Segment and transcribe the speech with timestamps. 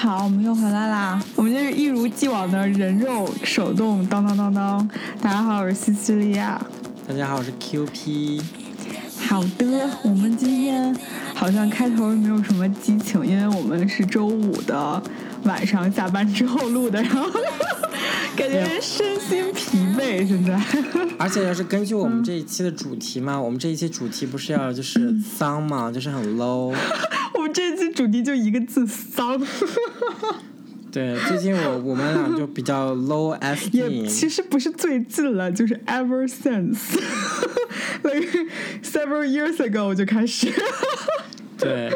[0.00, 1.20] 好，我们又回来啦！
[1.34, 4.88] 我们就是一如既往的人肉手动当当当当。
[5.20, 6.56] 大家好，我是西西利亚。
[7.08, 8.40] 大家好，我是 QP。
[9.26, 10.96] 好的，我们今天
[11.34, 15.02] 好像开头没有什么激情，因为我们是周五的
[15.42, 17.28] 晚上下班之后录的，然后
[18.36, 20.62] 感觉身心疲惫，现在。
[21.18, 26.72] 而且要是根据我们这一期的主题嘛，我们这一期主题不是要就是脏嘛，就是很 low。
[27.34, 29.36] 我们这期主题就一个字丧。
[30.92, 33.68] 对，最近我我们俩就比较 low s。
[33.72, 36.78] 也其实不是最近了，就是 ever since，like
[38.84, 40.46] several years ago 我就开始。
[41.58, 41.90] 对，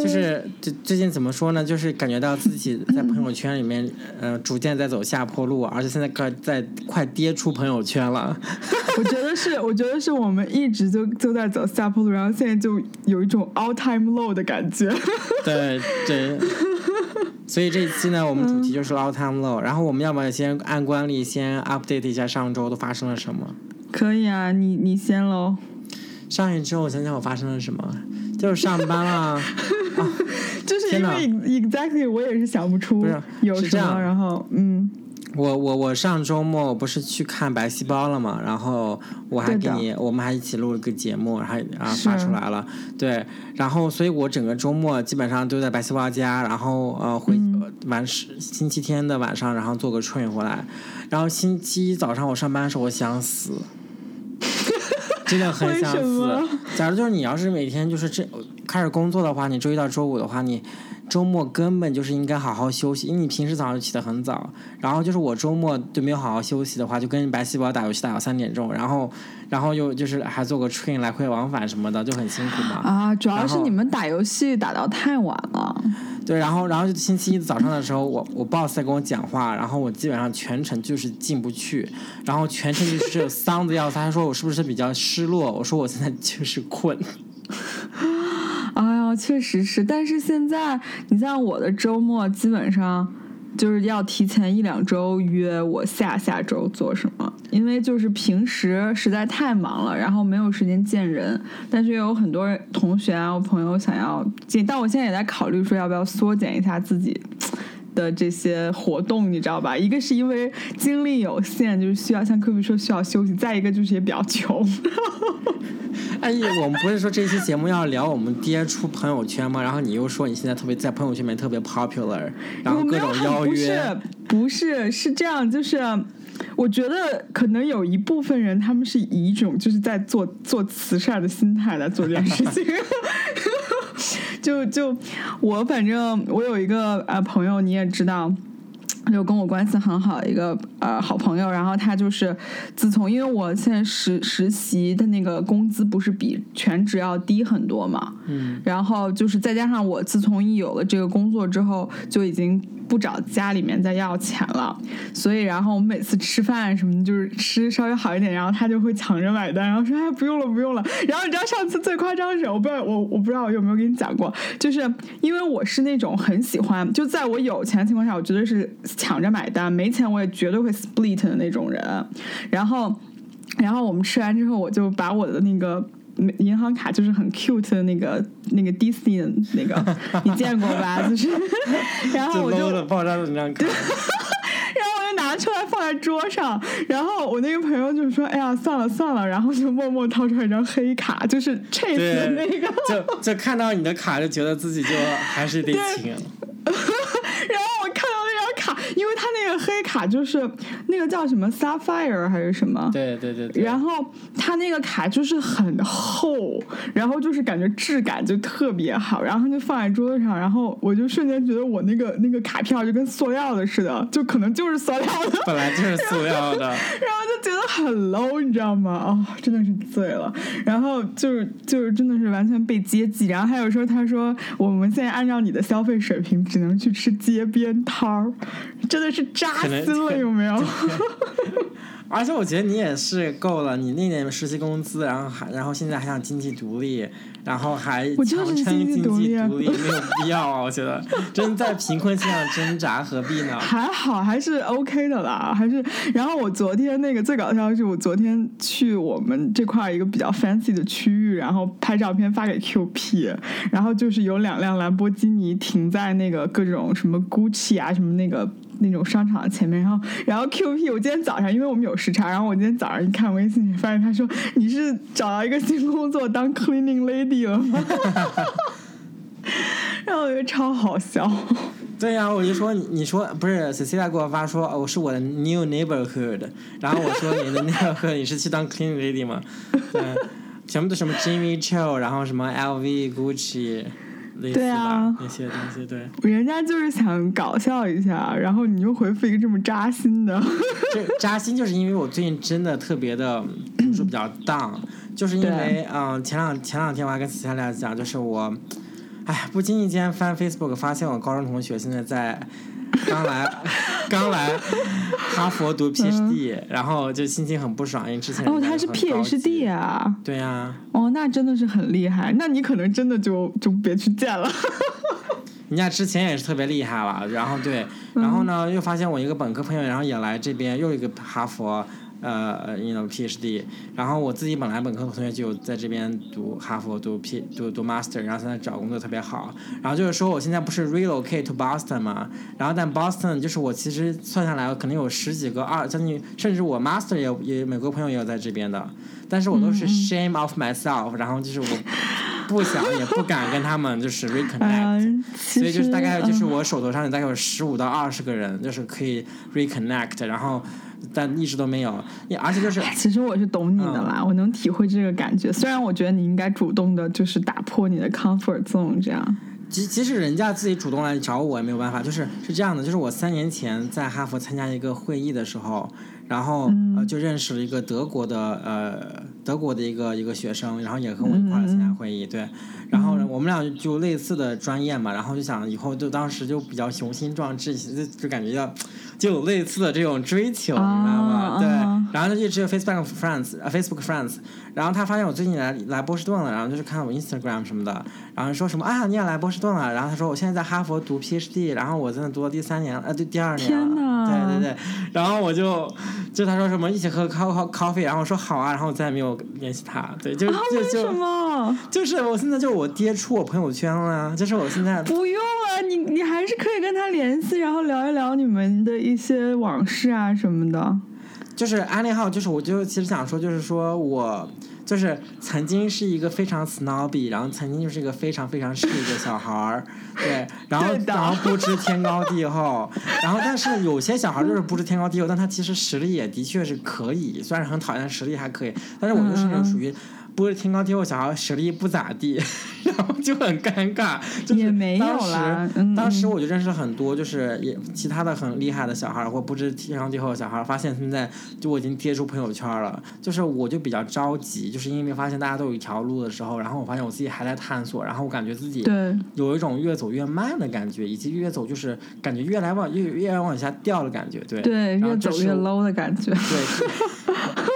[0.00, 1.64] 就是最最近怎么说呢？
[1.64, 8.36] 就是感觉到自己在朋友圈里面，呃，逐渐在走下坡路，而且现在快在快跌出朋友圈了。
[8.98, 14.92] 我觉得是，我觉得是我们一直就就在走下坡路，然后现在就有一种 all time low 的感觉。
[15.44, 16.38] 对对。
[17.46, 19.60] 所以这一期呢，我们主题就是 all time low。
[19.60, 23.54] 然后我们要不要先按惯例先 update 一下上周都发生了什么？
[23.92, 25.56] 可以啊，你你先喽。
[26.28, 27.96] 上一周我想想我发生了什么。
[28.36, 29.75] 就是上班了，就
[30.90, 33.06] 是因为 exactly 我也是想不出
[33.40, 34.90] 有什么，然后嗯，
[35.34, 42.66] 我我我上周末我不是去看白细胞了嘛，然后我还给你，我们还一起录了个节目，然后然后发出来了，
[42.98, 47.38] 对，然后所以我整个周末基本上都在白细胞家，然后呃回
[47.86, 50.64] 晚星期天的晚上，然后做个 train 回来，
[51.10, 53.52] 然后星期一早上我上班的时候我想死。
[55.26, 56.24] 真的很想死。
[56.76, 58.22] 假如就是你要是每天就是这
[58.76, 60.62] 开始工作的话，你周一到周五的话，你
[61.08, 64.50] 周末根本就是应该好好休息，因为你平时早上起得很早。
[64.78, 69.10] 然后就是我周末就没有好好休息的话，就跟白细胞打游戏打到三点钟，然后
[69.48, 72.74] 然后又就是还做个 train 来回往返什么的，就很辛苦嘛。
[72.84, 75.82] 啊，主要是你们打游戏打到太晚了。
[76.26, 81.88] 对，然后，然后星期一早上的时候，我我 boss 在跟我讲话，然后我基本上全程就是进不去，
[82.24, 83.94] 然后全程就是丧的要死。
[83.94, 85.50] 他说我是不是比较失落？
[85.50, 86.98] 我说我现在就是困。
[88.76, 93.06] 哎呀，确实是，但是现在你像我的周末基本上。
[93.56, 101.40] 就是要提前一两周约我下下周做什么，因为就是平时实在太忙了，然后没有时间见人。
[101.70, 107.18] 但是有很多同学啊，我朋友想要见，但我现在也在考虑说要不要缩减一下自己
[107.96, 109.76] 的这些活动，你知道吧？
[109.76, 114.64] 一个是因为精力有限，就是需要像科比说需要休息；再一个就是也比较穷。
[116.20, 119.62] 哎呀，我们不是说这期节目要聊我们跌出朋友圈吗？
[119.62, 122.30] 然后你又说你现在特别在朋友圈里面特别 popular，
[122.62, 123.96] 然后各种邀约，
[124.28, 125.78] 不是不是是这样，就是
[126.54, 132.64] 我觉得可能有一部分人他们是以一种就是在做做慈善的心态来做这件事情。
[134.46, 134.96] 就就
[135.40, 138.32] 我反正我有一个呃朋友，你也知道。
[139.12, 142.36] 就跟我关系很好的一个呃好朋友，然后他就是
[142.74, 154.76] 自从因为我现在实实习的那个工资不是比全职要低很多嘛，嗯，然后就是再加上我自从一有了这个工作之后，就已经不找家里面再要钱了，
[155.12, 164.80] 所以然后我们每次吃饭什么，就是吃稍微好一点，然后他就会抢着买单，然后说哎不用了不用了，然后你知道上次最夸张的是，我不知道我我不知道我有没有跟你讲过，就是
[165.20, 168.68] 因为我是那种很喜欢就在我有钱的情况下，我绝对是。
[168.96, 172.06] 抢着买单，没钱我也绝对会 split 的那种人。
[172.50, 172.94] 然后，
[173.58, 175.86] 然后我们吃完之后，我就把我的那个
[176.38, 181.02] 银行卡，就是很 cute 的那个那个 Disney 那个， 你见过吧？
[181.08, 181.28] 就是，
[182.14, 186.60] 然后我就爆炸的那张卡，然后我就拿出来放在桌上。
[186.88, 192.72] 然后我那个朋友就说：“哎呀，算了算了。”然后就默默掏出来一张黑卡，就是 Chase 的那个。
[192.88, 194.88] 就就看到你的卡，就觉得自己就
[195.32, 196.14] 还是得请。
[196.66, 200.48] 然后我看到那张卡，因为他那个黑卡就是
[200.88, 202.90] 那个叫什么 Sapphire 还是什么？
[202.92, 203.62] 对对对。
[203.62, 204.04] 然后
[204.36, 206.62] 他那个卡就是很厚，
[206.94, 215.40] 然后就是感觉质感就特别好，然后就放在桌子上，然后我就瞬间觉得我那个那个卡片就跟塑料的似的，就可能就是塑料的。
[215.46, 216.66] 本来就是塑料的。
[217.00, 218.92] 然后就觉得很 low，你知道吗？
[219.06, 220.32] 哦，真的是醉了。
[220.64, 223.26] 然后就是就是真的是完全被接济。
[223.26, 226.36] 然后还有说他说我们现在按照你的消费水平。
[226.46, 228.32] 只能去吃街边摊儿，
[228.88, 229.24] 真的是
[229.54, 230.54] 扎心了，有没有？
[232.08, 237.04] 而且我觉得你也是够了，你那点实习工资，然后还然后现在还想经济独立，
[237.44, 239.34] 然后还我强撑经济独立，没
[239.64, 239.68] 有
[240.22, 240.62] 必要啊！
[240.62, 241.04] 我觉得，
[241.34, 243.58] 真在贫困线上挣扎，何必呢？
[243.58, 245.84] 还好，还是 OK 的啦，还是。
[246.14, 253.36] 然后我昨天那个最搞笑的是，我昨天去我们这块一个比较 fancy 的区域，然后拍照片发给 QP，
[253.72, 258.48] 然后就是有两辆兰博基尼停在那个各种什么 Gucci 啊，什么那个。
[258.80, 267.84] 那种商场前面，然后，然后 Q P，我今天早上因为我们有时差，然后我今天早上一看微信，发现他说你是找到一个新工作当 cleaning lady 了吗？
[270.04, 271.30] 然后我觉得超好笑。
[271.98, 276.42] 对呀，我就说你你说不是 Cecilia 给我发说我是我的 new neighborhood，
[276.80, 279.40] 然后我说你的 neighborhood 你是去当 cleaning lady 吗？
[279.94, 280.14] 嗯，
[280.66, 283.84] 全部都什么 Jimmy Choo，然后什么 LV、Gucci
[284.40, 290.40] 对啊，那些东西对，人家就是想搞笑一下，然后你又回复一个这么扎心的。
[290.92, 293.44] 这扎心就是因为我最近真的特别的，
[293.94, 294.74] 说比较 down，
[295.14, 298.54] 就是因为嗯，前两前两天我还跟其他俩讲，就是我，
[299.24, 302.40] 哎，不经意间翻 Facebook 发现我高中同学现在在。
[303.06, 303.54] 刚来，
[304.08, 304.56] 刚来
[305.34, 314.50] 哈佛读 PhD，然后就心情很不爽，因为之前哦他是 PhD 啊，对呀，哦那真的是很厉害，那你可能真的就就别去见了。
[315.68, 321.84] 人家之前也是特别厉害了，然后对，然后呢又发现我一个本科朋友，然后也来这边，又一个哈佛。
[322.26, 323.62] 呃，you know PhD，
[323.94, 332.28] 然后我自己本来本科同学就在这边读哈佛读 P 读读 Master，然后现在找工作特别好，然后就是说我现在不是 relocate to Boston 嘛，
[332.58, 338.90] 然后但 Boston 就是我其实算下来可能有十几个二将近，甚至我 Master 也也美国朋友也有在这边的，
[339.28, 341.66] 但是我都是 shame of myself，然后就是我
[342.48, 349.24] 不想也不敢跟他们就是 reconnect，所以就是大概就是我手头上大概有十五到二十个人就是可以
[349.54, 350.60] reconnect，然后。
[351.12, 351.92] 但一直都没有，
[352.40, 355.52] 而且就是，其实我是懂你的啦，我能体会这个感觉。
[355.52, 359.36] 虽然我觉得你应该主动的，就是打破你的 comfort zone 这样。
[359.68, 362.00] 即即使人家自己主动来找我，也没有办法。
[362.00, 365.88] 就是是这样的，就是我三年前在哈佛参加一个会议的时候。
[366.28, 372.48] 然后呃就认识了一个德国的呃德国的一个一个学生，然后也和我一块儿参加会议，对，
[372.90, 378.72] 然后我们俩就类似的专业嘛，然后就想以后就当时就比较雄心壮志，就就感觉要
[379.18, 381.58] 就有类似的这种追求，你知道吗？
[381.58, 381.68] 对，
[382.12, 384.36] 然后他就只有 Facebook friends，Facebook friends，
[384.74, 388.04] 然后他发现我最近来来波士顿了，然后就是看我 Instagram 什么的，
[388.34, 394.76] 然后说什么啊你也来波士顿了，然后他说我现在在哈佛读 PhD，然后我在那读了第三年，呃对第二年了，对对对，
[395.12, 395.92] 然后我就。
[396.36, 400.06] 就他说什么一起喝 coffee coffee，然后我说好啊，然后我再也没有联系他。
[400.22, 401.08] 对，就就就
[401.90, 410.96] 就是我现在就我爹出我朋友圈了，这是我现在不用啊，你你还是可以跟他联系，然后聊一聊你们的一些往事啊什么的。
[411.54, 414.48] 就是安利号，就是我就其实想说，就是说我。
[414.86, 419.84] 就是曾经是一个非常 snobby，然后曾经就是一个非常非常势利的小孩儿，
[420.16, 422.88] 对，然后然后不知天高地厚，
[423.20, 429.92] 然后 但是有些小孩就是不知天高地厚，但他其实实力也的确是可以，虽然很讨厌，实力还可以，但是我就是那种属于。
[430.36, 432.38] 不是天高地厚，小孩实力不咋地，
[432.84, 434.20] 然后就很尴尬。
[434.54, 435.68] 也没有啦。
[435.96, 440.62] 当时我就认识了很多，就是也其他的很厉害的小孩，或不知天高地厚的小孩。
[440.62, 448.84] 发现现在就我已经贴出朋友圈了，就是我就比较着急，就是因为发现大家都有一条路的时候，然后我发现我自己还在探索，然后我感觉自己
[449.34, 454.60] 有一种越走越慢的感觉，以及越走就是感觉越来往越越来往下掉的感觉，对。
[454.60, 456.30] 对，越走越 low 的感觉。
[456.32, 456.36] 对。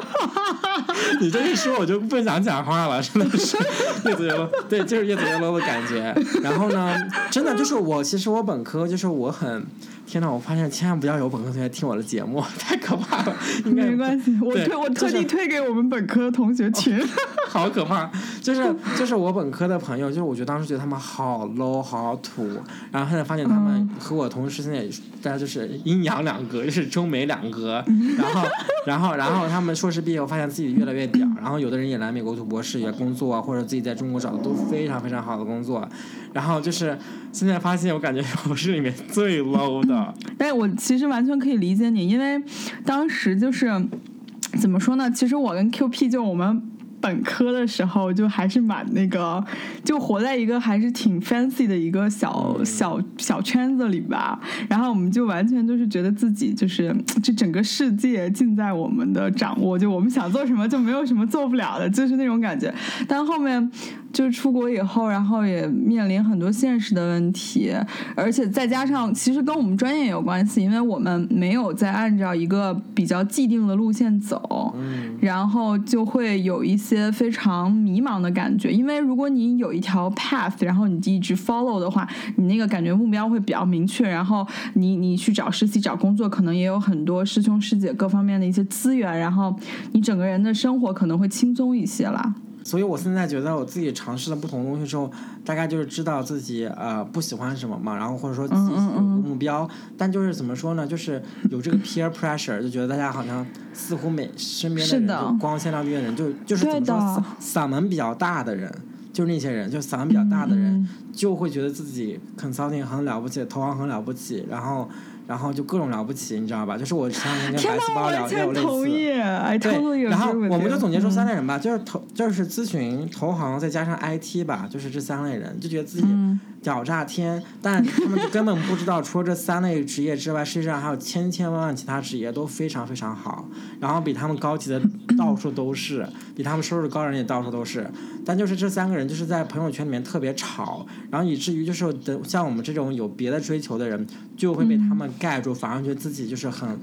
[1.21, 3.57] 你这一说，我就不想讲话了，真的是
[4.05, 6.15] 越走越对，就是越走越 low 的感觉。
[6.43, 6.95] 然后呢，
[7.31, 9.67] 真的就是我，其实我本科就是我很。
[10.07, 10.29] 天呐！
[10.29, 13.37] 我发现千万不要有本科同学听我的节目，太可怕了。
[13.65, 17.01] 应该没关系，我推我特地推给我们本科同学群。
[17.47, 18.11] 好可怕！
[18.43, 22.45] 就是就是我本科的朋友，就是我觉得当时觉得他们好 low 好土，
[22.91, 24.85] 然后现在发现他们和我同时现在
[25.23, 27.85] 大家就是阴阳两隔，就是中美两隔。
[28.17, 28.49] 然后
[28.87, 31.27] 然后然后他们硕士毕业，我发现自己越来越屌。
[31.41, 35.89] 然后有的人也来美国读博士，也工作，或者自己在中国找的都非常非常好的工作。
[36.33, 36.97] 然后就是
[37.33, 40.15] 现在发现，我感觉我是里面最 low 的。
[40.39, 42.43] 但，我其实完全可以理解你，因为
[42.85, 43.71] 当时就是
[44.61, 45.11] 怎么说呢？
[45.11, 46.63] 其实我跟 Q P 就我们。
[47.01, 49.43] 本科的时候就还是蛮那个，
[49.83, 54.39] 就活在一个还是挺 fancy 的一个小小小圈子里吧。
[54.69, 62.73] 然后我们就完全就是觉得自己就是这整个世界尽在我们的掌握，就我们想做什么就没有什么做不了的，就是那种感觉。
[63.09, 63.71] 但后面
[64.21, 67.75] 就是出国以后，然后也面临很多现实的问题，
[68.15, 78.71] 而且再加上其实跟我们专业有关系，因为我们没有在按照一个比较既定的路线走，嗯，然后就会有一些非常迷茫的感觉。
[78.71, 89.57] 因为如果你有一条 path，然后你一直 follow 的话，你那个感觉目标会比较明确，然后你你去找实习、找工作，可能也有很多师兄师姐各方面的一些资源，然后
[89.93, 92.35] 你整个人的生活可能会轻松一些啦。
[92.63, 95.11] 所以我现在觉得我自己尝试了不同的东西之后，
[95.45, 108.71] 大概就是知道自己呃不喜欢什么嘛，然后或者说自己有个目标，但就是怎么说呢，就是有这个 peer pressure，就觉得大家好像似乎每身边的人就光鲜亮丽的人，就就是怎么说嗓门比较大的人，
[109.13, 114.89] 就是那些人，就嗓门比较大的人，就会觉得自己 consulting 很了不起，投行很了不起，然后。
[115.31, 116.77] 然后就各种了不起，你知道吧？
[116.77, 118.67] 就是我前两天跟白细胞聊也有类似，
[119.61, 120.03] 对。
[120.11, 126.09] 然后我们就总结出三类人吧，就是投，就是咨询、投行，再加上 IT 吧，就是这三类人，就觉得自己
[126.63, 133.49] 屌炸天，但他们根本不知道，除了这三类职业之外，世界上还有千千万万其他职业都非常非常好，
[133.81, 134.81] 然后比他们高级的
[135.19, 137.91] 到处都是， 比他们收入高人也到处都是。
[138.25, 145.11] 但就是这三个人就是在朋友圈里面特别吵，然后以至于就是等像我们这种有别的追求的人，就会被他们。
[145.19, 146.79] 盖住，反而觉得自己就是很，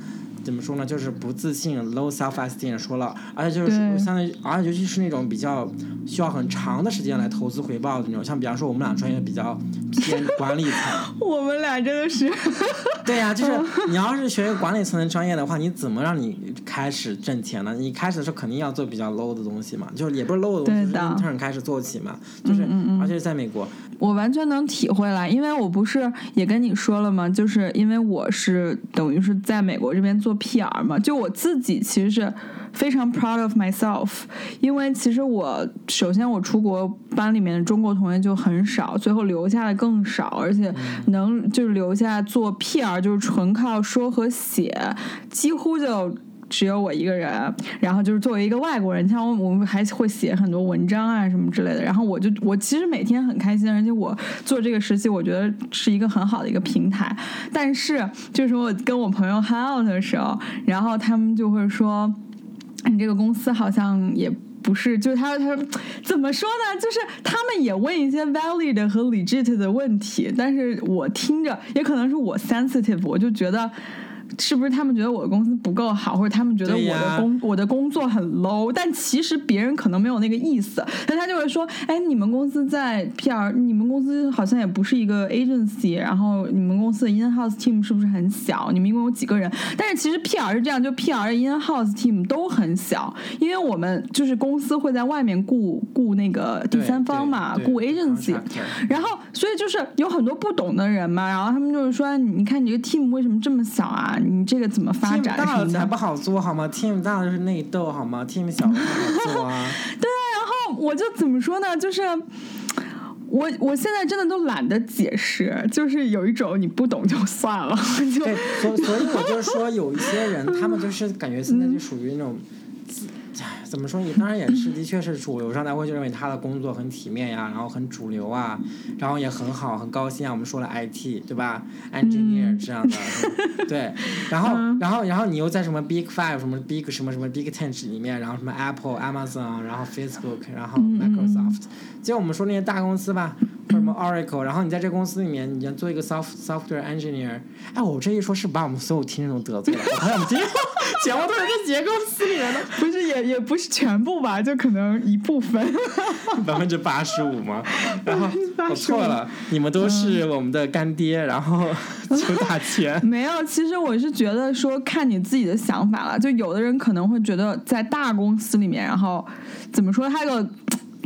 [0.47, 0.85] 怎么说呢？
[0.85, 5.69] 就是不自信，low self esteem 说了，而且就是相当于，而且尤其是那种比较
[6.07, 9.59] 需要很长的时间来投资回报的那种，像比方说我们俩专业比较
[9.91, 10.71] 偏管理层，
[11.19, 12.31] 我们俩真的是，
[13.05, 13.59] 对呀，就是
[13.91, 17.75] 你要是学管理层的专业的话，你怎么让你开始挣钱呢？
[17.75, 22.65] 你开始的时候肯定要做比较 low 的东西嘛，就是也不是 low 的东西，就是 intern 开始做起嘛，就是
[23.01, 23.67] 而且在美国。
[23.99, 27.27] 我完全能体会啦，因为我不是也跟你说了吗？
[27.27, 32.33] 就是因为我是等于是在美国这边做 PR 嘛，就我自己其实是
[32.73, 34.23] 非常 proud of myself，
[34.59, 40.73] 因为其实我首先我出国班里面的中国同学就很少，最后留下的更少，而且
[41.07, 44.95] 能就是留下做 PR 就是纯靠说和写，
[45.29, 46.15] 几乎就。
[46.49, 51.83] 只有我一个人，然后就是作为一个外国人，像我，我们还会写很多文章啊什么之类的。
[51.83, 57.15] 然后我就，我其实每天很开心，而且我做这个实习，我觉得是一个很好的一个平台。
[57.51, 62.13] 但是，就是我跟我朋友 hang out 的时候，然后他们就会说，
[62.85, 64.29] 你这个公司好像也
[64.63, 65.57] 不是，就是他他
[66.03, 66.81] 怎么说呢？
[66.81, 73.69] 就是他们也问一些 valid 和 legit 的问题，但是我听着，也可能是我 sensitive，我就觉得。
[74.39, 78.71] 是不是他们觉得我的公司不够好，或者他们觉得我的工我的工作很 low？
[78.73, 88.69] 但其实别人可能没有那个意思，但他就会说：“哎，你们公司在 PR，你们公司好像也不是一个 agency，然后你们公司的 in house team 是不是很小？
[88.71, 89.51] 你们一共有几个人？
[89.77, 98.35] 但是其实 PR 是这样，就 PR in house team 都很小，因为我们就是公司会在外面雇雇那个第三方嘛，雇 agency，
[98.89, 109.65] 然后所以就是有很多不懂的人嘛，然后他们就是说：你看你这个 team 为什么这么小啊？”你这个怎么发展？team 大了才不好做好吗？team 大的是内斗好吗？team 小了才好做啊。
[109.99, 111.75] 对啊，然后我就怎么说呢？
[111.77, 112.01] 就是
[113.27, 117.75] 我我现在真的都懒得解释，就是有一种你不懂就算了。
[117.75, 118.23] 就
[118.61, 122.37] 所所以，我就说有一些人，他们就是感觉现在就属于那种。
[123.69, 123.99] 怎么说？
[124.01, 128.59] 你当然也是，的确是主流上大家会就认为他的工作很体面呀，然后很主流啊，
[128.97, 130.31] 然后也很好，很高兴啊。
[130.31, 132.95] 我们说了 IT 对吧？Engineer 这样的，
[133.67, 133.93] 对。
[134.29, 141.63] 然后，然后，然后你又在什么 Big Five 什么 Big 什么什么 Big Ten 里面，然后什么 Apple、Amazon，然后 Facebook，然后 Microsoft。
[142.01, 143.35] 就我们说那些大公司吧。
[143.69, 147.39] 什么 Oracle，然后你在这公司里面，你要做一个 soft software engineer。
[147.73, 149.81] 哎，我这一说，是把我们所有听众都得罪了。
[150.13, 150.47] 我们今天
[151.03, 155.65] 节目都是在杰公司里面的，不是也也不是全部吧，就可能一部分，
[156.45, 157.61] 百分之八十五吗？
[158.05, 158.27] 然后
[158.69, 161.67] 我错了，你们都是我们的干爹，然后
[162.09, 163.03] 求打钱。
[163.05, 166.17] 没有，其实我是觉得说看你自己的想法了。
[166.17, 169.25] 就有的人可能会觉得在大公司里面，然后
[169.71, 170.47] 怎么说，他个。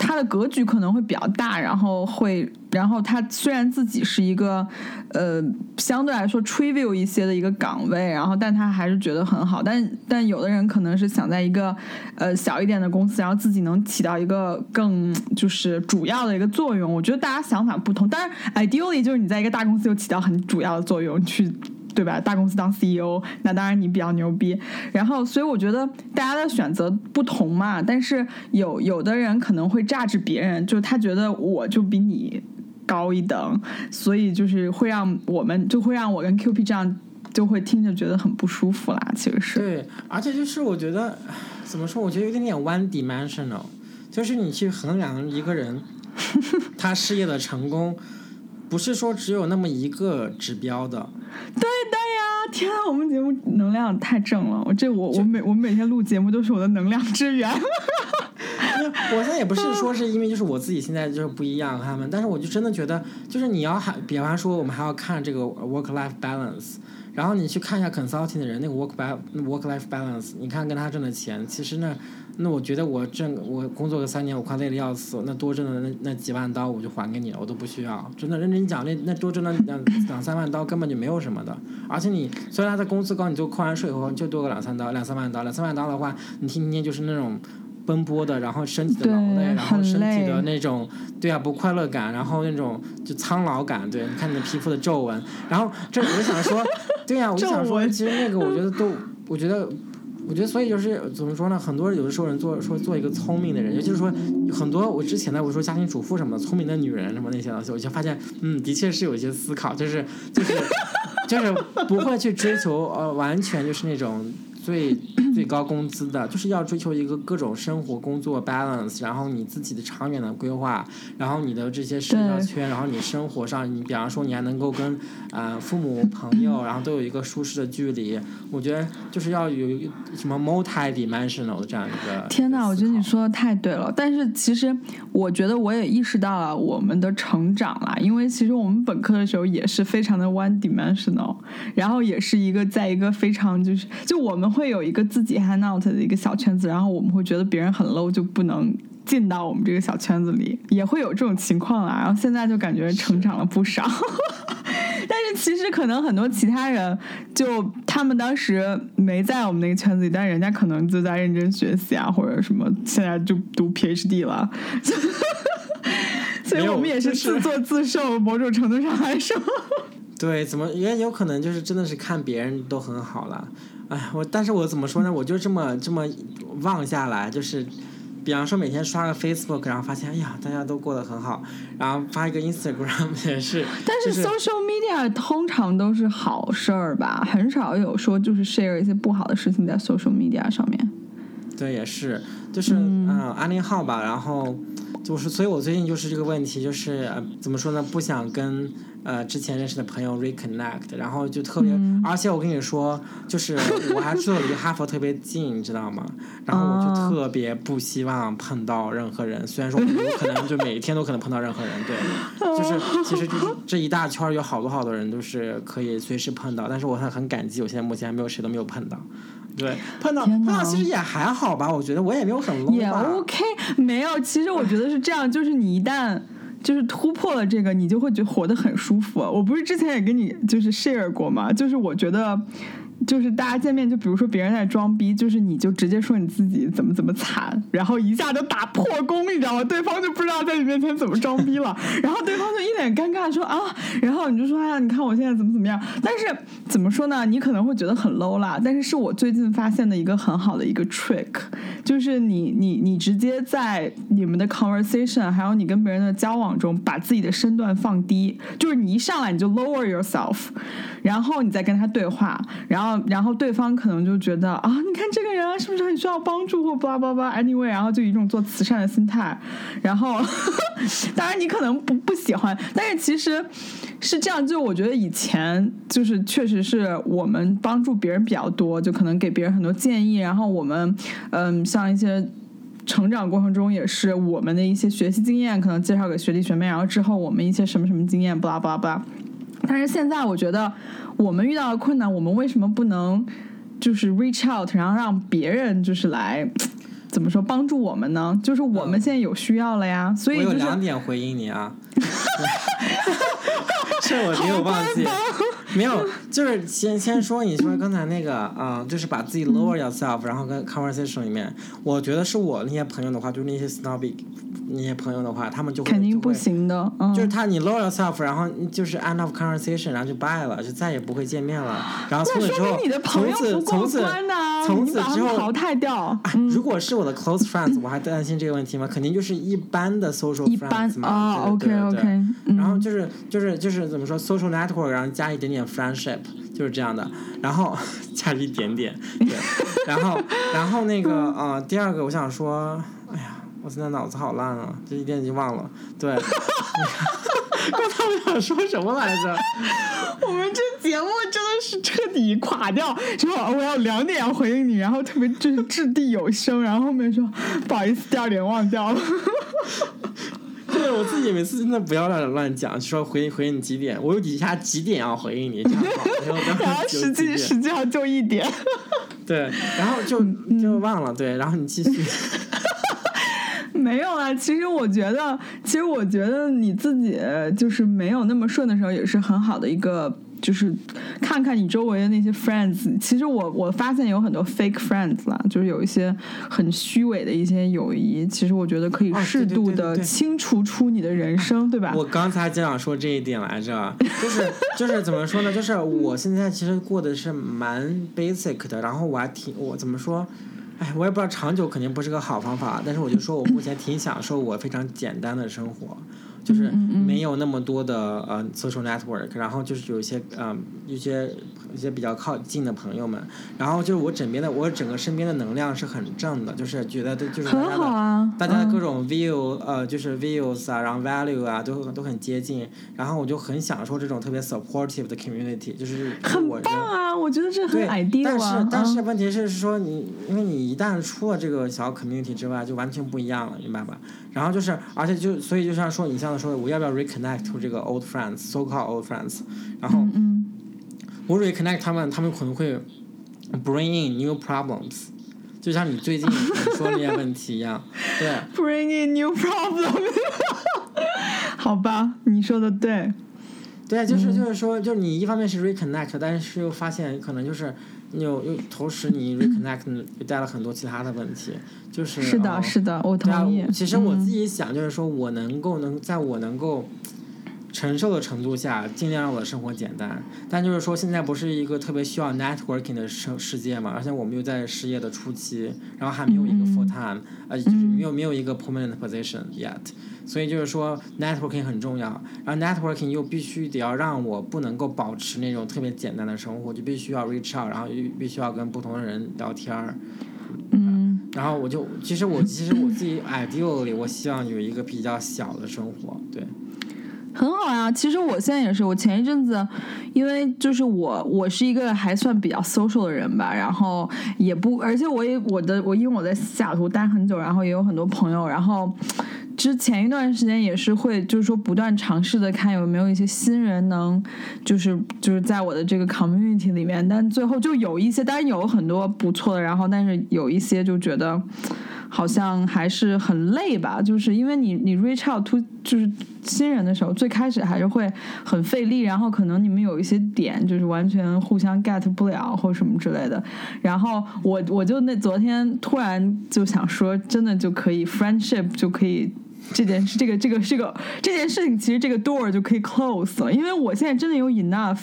[0.02, 4.68] 他的格局可能会比较大，然后会，然后他虽然自己是一个，
[5.10, 5.40] 呃，
[5.78, 9.62] 相对来说 trivial 一些的一个岗位，然后但他还是觉得很好。
[9.62, 11.76] 但但有的人可能是想在一个，
[12.16, 16.92] 呃，小一点的公司，然后自己能起到一个更就是主要的一个作用。
[16.92, 21.54] 我觉得大家想法不同，当然 ideally 就是你在一个大公司又起到很主要的作用去。
[21.94, 22.20] 对吧？
[22.20, 24.60] 大公司当 CEO，那当然你比较牛逼。
[24.92, 27.82] 然后，所以我觉得大家的选择不同嘛。
[27.82, 32.42] 但是有有的人可能会榨制别人，就是他觉得我就比你
[32.86, 37.00] 高一等，所以就是会让我们就会让我跟 Q P 这样
[37.34, 39.14] 就会听着觉得很不舒服啦。
[39.16, 41.18] 其实是对，而且就是我觉得
[41.64, 42.02] 怎么说？
[42.02, 43.64] 我觉得有点点 one dimensional，
[44.10, 45.82] 就是你去衡量一个人
[46.78, 47.96] 他事业的成功，
[48.72, 51.10] 不是说只有那么一个指标的。
[51.56, 52.52] 对的呀！
[52.54, 54.64] 天啊，我们节目能量太正了。
[54.66, 57.52] 我这我我每我每天录节目都是我的能量之源。
[59.14, 66.78] 我现在也不是说是因为就是我自己现在就是不一样他们，但是我就真的觉得，就是你要还，比方说我们还要看这个 work life balance，
[67.14, 71.96] 然后你去看一下 consulting 的人那个 work b work life balance，你看跟他挣的钱，其实呢，
[72.38, 81.56] 那我觉得我挣我工作个三年，我快累的要死，那多挣的那那几万刀我就还给你了，我都不需要，真的认真讲，那那多挣的两两三万刀根本就没有什么的，
[81.88, 87.40] 而且你虽然他的工资高，你就扣完税以后就多个两三刀两三万刀，两三万刀的话，你天天就是那种。
[87.84, 90.88] 奔波的，然后身体的劳累，然后身体的那种，
[91.20, 96.64] 对啊，不快乐感，然后那种就苍老感，对，你看你的皮肤的皱纹，然后这我就想说，
[97.08, 98.88] 对呀，我就想说，其实那个我觉得都，
[99.28, 99.68] 我觉得，
[100.28, 101.60] 我觉得所以就是怎么说呢？
[101.60, 104.12] 很多有的时候人做说做一个聪明的人，也就是说
[104.52, 110.54] 很多我之前呢我说家庭主妇什么聪明的女人什么那些东西，我就发现，嗯，的确是有一些思考，就是就是
[111.28, 111.54] 就是
[111.88, 114.32] 不会去追求呃完全就是那种。
[114.64, 114.96] 最
[115.34, 120.86] 最高工资的，就是要追求一个各种生活工作 balance，然后你自己的长远的规划，
[121.18, 125.00] 然后你的这些社交圈，然后你生活上，你比方说你还能够跟
[125.32, 128.20] 呃父母朋友，然后都有一个舒适的距离，
[128.52, 132.28] 我觉得就是要有什么 multi-dimensional 的这样一个。
[132.30, 133.92] 天哪，我觉得你说的太对了。
[133.96, 134.76] 但是其实
[135.12, 141.38] 我觉得我也意识到了我们的成长啦，因为其实我们本科的时候也是非常的 one-dimensional，
[141.74, 144.51] 然后也是一个在一个非常就是就我们。
[144.52, 152.02] 会有一个自己 hang out 的一个小圈子，然后我们会觉得别人很 low 就不能进到我们这个小圈子里，也会有这种情况啦。
[152.04, 153.84] 然后现在就感觉成长了不少，
[155.08, 156.98] 但是其实可能很多其他人
[157.34, 164.50] 就他们当时没在我们那个圈子里，但人家可能就在认真学习啊，或者什么，现在就读 PhD 了。
[166.44, 169.36] 所以我们也是自作自受，某种程度上来说。
[170.20, 173.48] 对，怎么也有可能就是真的是看别人都很好了。
[173.92, 175.12] 哎，我但是我怎么说呢？
[175.12, 176.08] 我就这么这么
[176.62, 177.66] 望下来，就是，
[178.24, 181.44] 比方说每天刷个 Facebook，然后发现哎呀，大家都过得很好，
[181.78, 183.66] 然后发一个 Instagram 也是。
[183.86, 190.90] 但是 social media 通常都是好事儿吧，很少有说就是 share 一些不好的事情在 social media 上面。
[191.58, 194.58] 对，也是，就是嗯，安利号吧，然后
[195.04, 197.12] 就是，所以我最近就是这个问题，就是
[197.42, 197.84] 怎么说呢？
[197.92, 198.72] 不想跟。
[199.04, 201.72] 呃，之前认识的朋友 reconnect，然后就特别，
[202.04, 203.58] 而且我跟你说，就是
[203.96, 206.06] 我还住的离哈佛特别近，你知道吗？
[206.46, 211.98] 然后我就特别不希望碰到任何人，虽然说我可能就每一天都可能碰到任何人，对，
[212.40, 218.96] 就是其实就是这一大圈有好多好多人都是可以随时碰到，但是我很很感激，我现在目前还没有谁都没有碰到，
[219.58, 223.44] 对，碰到碰到其实也还好吧，我觉得我也没有很 low 也 OK，
[223.78, 226.22] 没有，其实我觉得是这样，就是你一旦。
[226.64, 229.20] 就是突破了这个，你就会觉得活得很舒服。
[229.20, 231.52] 我不是之前也跟你就是 share 过吗？
[231.52, 232.40] 就是我觉得。
[233.08, 239.64] 就是大家见面，就比如说别人在装逼，就是你就直接说你自己怎么怎么惨，然后一下就打破功，你知道吗？
[239.64, 243.58] 对方就不知道在你面前怎么装逼了，然后对方就一脸尴尬说啊，
[244.02, 245.82] 然后你就说哎呀，你看我现在怎么怎么样？
[246.04, 246.38] 但是
[246.70, 247.26] 怎么说呢？
[247.26, 251.28] 你可能会觉得很 low 啦，但是是我最近发现的一个很好的一个 trick，
[251.84, 260.50] 就是你你你直接在你们的 conversation，还有你跟别人的交往中，把自己的身段放低，就是你一上来你就 lower yourself，
[261.02, 262.91] 然后你再跟他对话，然后。
[263.08, 269.38] 然后对方可能就觉得啊，你看这个人是不是很需要帮助或巴拉巴拉，anyway，然后就以一种做慈善的心态，
[269.82, 270.20] 然后
[271.16, 273.46] 当然你可能不不喜欢，但是其实
[274.00, 280.96] 是这样，就我觉得以前就是确实是我们帮助别人比较多，就可能给别人很多建议，然后我们
[281.32, 282.28] 嗯，像一些
[282.86, 289.06] 成长过程中也是我们的一些学习经验，可能介绍给学弟学妹，然后之后我们一些什么什么经验，巴拉巴拉巴拉。
[289.68, 290.72] 但是现在我觉得。
[291.22, 293.24] 我们遇到的困难，我们为什么不能
[293.80, 296.50] 就是 reach out，然后让别人就是来
[297.10, 298.40] 怎么说帮助我们呢？
[298.44, 301.72] 就是我们现在有需要了呀，所以我有两点回应你啊。
[304.12, 305.08] 这我没有忘记，
[305.76, 314.14] 没有，就是先先说你说刚才那个啊，就是把自己 lower yourself，然后跟 conversation 里面，我觉得是我那些朋友的话，就是那些 snobby。
[314.74, 321.86] 那些朋友的话，他们就肯定不行的，就是他你 lower yourself，然后就是 end of conversation，然后就 bye 了，就再也不会见面了。
[322.10, 324.02] 然后从此之后，从此从此
[324.66, 326.18] 从此之后淘汰掉。
[326.50, 328.88] 如果是我的 close friends，我还担心这个问题吗？
[328.88, 331.48] 肯定就是一般的 social friends 嘛。
[331.48, 332.22] OK OK。
[332.46, 336.20] 然后就是就是就是怎么说 social network，然后加一点点 friendship，
[336.56, 337.10] 就是这样的。
[337.42, 337.78] 然后
[338.16, 339.30] 加一点点，对。
[339.88, 340.20] 然后
[340.54, 343.38] 然后那个呃，第二个我想说，哎呀。
[343.64, 345.70] 我现在脑子好烂啊，这一点已经忘了。
[346.00, 346.10] 对，
[347.72, 349.38] 刚才我想说什么来着？
[350.28, 357.24] 我们这节目真的是彻底垮掉，之后我要两点要回应你，然后特别就是掷地有声，然后后面说
[357.68, 359.00] 不好意思，第二点忘掉了。
[360.72, 365.62] 对，我自己每次真的不要乱乱讲，说回回应你几点，我有以下几点要回应你，
[366.28, 368.48] 然后实际实际上就一点。
[369.26, 370.20] 对，然后就
[370.62, 372.02] 就忘了，对，然后你继续。
[373.74, 377.20] 没有啊，其实我觉得，其实我觉得你自己
[377.58, 380.20] 就是没有那么顺的时候，也是很好的一个。
[380.42, 380.74] 就是
[381.22, 386.16] 看看你周围的那些 friends，其实我我发现有很多 fake friends 啦，就是有一些
[386.50, 388.26] 很虚伪的一些友谊。
[388.28, 391.94] 其实我觉得可以适度的清除出你的人生，对吧？
[391.96, 395.54] 我刚才就想说这一点来着，就是就是怎么说呢？
[395.54, 400.26] 就是我现在其实过的是蛮 basic 的，然后我还挺我怎么说？
[400.80, 405.96] 哎，我也不知道长久肯定不是个好方法，但是我就说我目前挺享受我非常简单的生活。
[406.52, 411.34] 就是没有那么多的呃 social network，然后就是有一些嗯一些
[411.74, 413.22] 一些比较靠近的朋友们，
[413.58, 428.68] 然后就是我枕边的我整个身边的能量是很正的，就是觉得就是大家的大家的各种 view 呃就是 views 啊，然后 value 啊都都很接近，然后我就很享受这种特别 supportive 的 community，就是很棒啊，我觉得这很 ideal 啊。
[428.70, 433.98] 但是但是问题是说你因为你一旦出了这个小 community 之外，就完全不一样了，明白吧？
[434.34, 439.40] 然后就是，而且就所以就像说你像说，我要不要 reconnect to 这个 old friends，so called old friends，
[439.82, 440.00] 然后
[441.32, 442.78] 我 reconnect 他们，他们可能会
[443.64, 445.06] bring in new problems，
[445.62, 446.30] 就像你最近
[446.76, 447.82] 说那些问题一样，
[448.20, 448.30] 对。
[448.54, 450.12] bring in new problems，
[451.56, 453.14] 好吧，你说的对。
[453.88, 457.74] 对，就是就是说，就是你一方面是 reconnect，但是又发现可能就是。
[458.14, 459.80] 你又又同时你 reconnect
[460.20, 461.54] 又带了很多其他的问题，
[461.94, 463.66] 就是是的，是的，我同意。
[463.72, 466.86] 其实我自己想就是说我能够能在我能够
[467.72, 470.22] 承受的程度下，尽量让我的生活简单。
[470.50, 479.78] 但就是说现在不是一个特别需要 networking 的世世界嘛，而且我们又在失业的初期，然后还没有一个 full time，呃，就是没有没有一个 permanent position yet。
[480.26, 489.96] 所以就是说，networking 很重要，然后 networking 又必须得要让我不能够保持那种特别简单的生活，就必须要 reach out，然后又必须要跟不同的人聊天儿。
[490.72, 491.20] 嗯。
[491.34, 496.46] 然后我就，其实我其实我自己 ideal 里，我希望有一个比较小的生活，对。
[497.34, 499.68] 很好呀，其实我现在也是，我前一阵子，
[500.14, 508.92] 因为就是我，我是一个还算比较 social 的人吧，然后也不，而且我也我的我因为我在西雅图待很久，然后也有很多朋友，然后。
[509.58, 514.24] 之前一段时间也是会，就是说不断尝试的看有没有一些新人能，
[514.66, 521.40] 就是就是在我的这个 community 里面，但最后就有一些，当然有很多不错的，然后但是有一些就觉得
[522.14, 526.12] 好像还是很累吧，就是因为你你 reach out to 就是
[526.44, 528.06] 新人的时候，最开始还是会
[528.44, 533.42] 很费力，然后可能你们有一些点就是完全互相 get 不了或什么之类的，
[533.82, 539.32] 然后我我就那昨天突然就想说，真的就可以 friendship 就可以。
[539.74, 545.00] 这件事，这个这个这个这件事情，其实这个 door 就可以 close 了，因为我现在真的有 enough，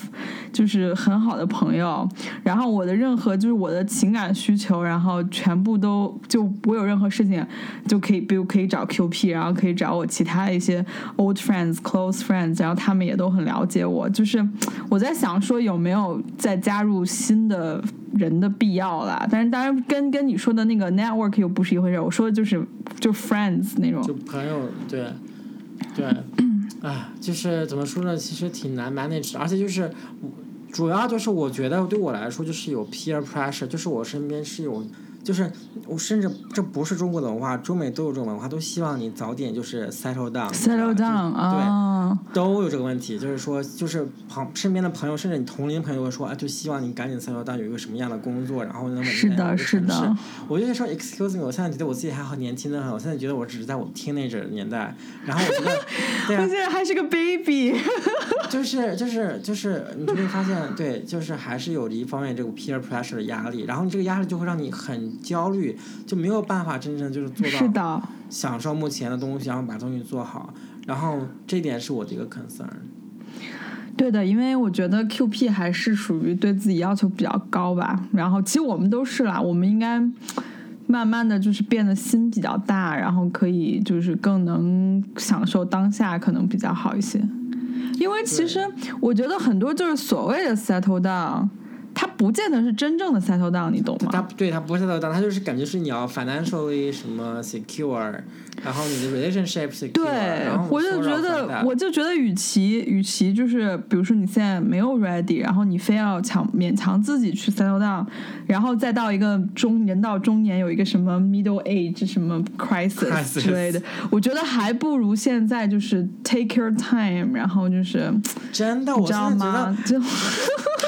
[0.52, 2.08] 就是很好的朋友，
[2.42, 7.44] 然后我的任何就是我的情感需求，然后全部都就我有任何事情
[7.86, 10.84] 就可以，比如可以找 QP，然后可以找我其他一些
[11.16, 14.08] old friends、close friends，然后他们也都很了解我。
[14.10, 14.46] 就是
[14.88, 17.82] 我在想说有没有再加入新的
[18.14, 22.64] 人的必要啦，但是当然跟跟你说的那个 network 又不是一回事，我说的就是
[23.00, 24.02] 就 friends 那种。
[24.02, 24.68] 就朋友。
[24.88, 25.12] 对，
[25.94, 26.06] 对，
[26.80, 28.16] 啊，就是怎么说呢？
[28.16, 29.90] 其实挺难 manage，而且就是
[30.72, 34.84] 主要就是我觉得对我来说就是有 peer pressure，就是我身边是有。
[35.24, 35.50] 就是
[35.86, 40.50] 我甚至这不是中国的文化，中美都有这种文化，都希望你早点就是 settle down。
[40.52, 43.18] settle down 啊，对，都有这个问题。
[43.18, 50.10] 就是说，就是旁身边的朋友，甚至你同龄朋友会说啊，就希望你赶紧 settle down，有一个什么样的工作，然后能稳定在一个城市。
[50.48, 55.78] 我就说 excuse me，我现在觉得我自己还好年轻的很，我现在觉得我只是在我 teenager 年代，然后我觉得，
[56.26, 57.74] 对啊，我现在还是个 baby。
[58.48, 65.07] 就是就是就是，你就会发现，对，就是还是有一方面这个 peer pressure 的压力，然后你这个压力就会让你很。
[65.22, 70.52] 焦虑就没有办法真正就是做到享受目前的东西，然后把东西做好。
[70.86, 72.66] 然后这点是我的一个 concern。
[73.96, 78.00] 对的，因为我觉得 QP 还是属于对自己要求比较高吧。
[78.12, 80.00] 然后其实我们都是啦，我们应该
[80.86, 87.20] 慢慢的就是变得心比较大，然后可以就是更能享受当下，可能比较好一些。
[87.98, 88.60] 因为其实
[89.00, 91.48] 我觉得很多就是所谓的 settle down。
[92.00, 94.10] 它不见得是真正的 settle down，你懂吗？
[94.12, 98.12] 他对他不是 settle down，他就是感觉是你要 financially 什么 secure，
[98.62, 99.90] 然后你的 relationship secure。
[99.90, 108.06] 对，我就觉得，我就觉得，与其与其就是，比如说你现在没有 ready，然后你非要强勉强自己去 settle down，
[108.46, 118.08] 然后再到一个中人到中年有一个什么 middle age 什么 crisis 之类的，我觉得还不如现在就是 take your time，然后就是
[118.52, 119.76] 真的，我知道吗？
[119.84, 120.00] 就。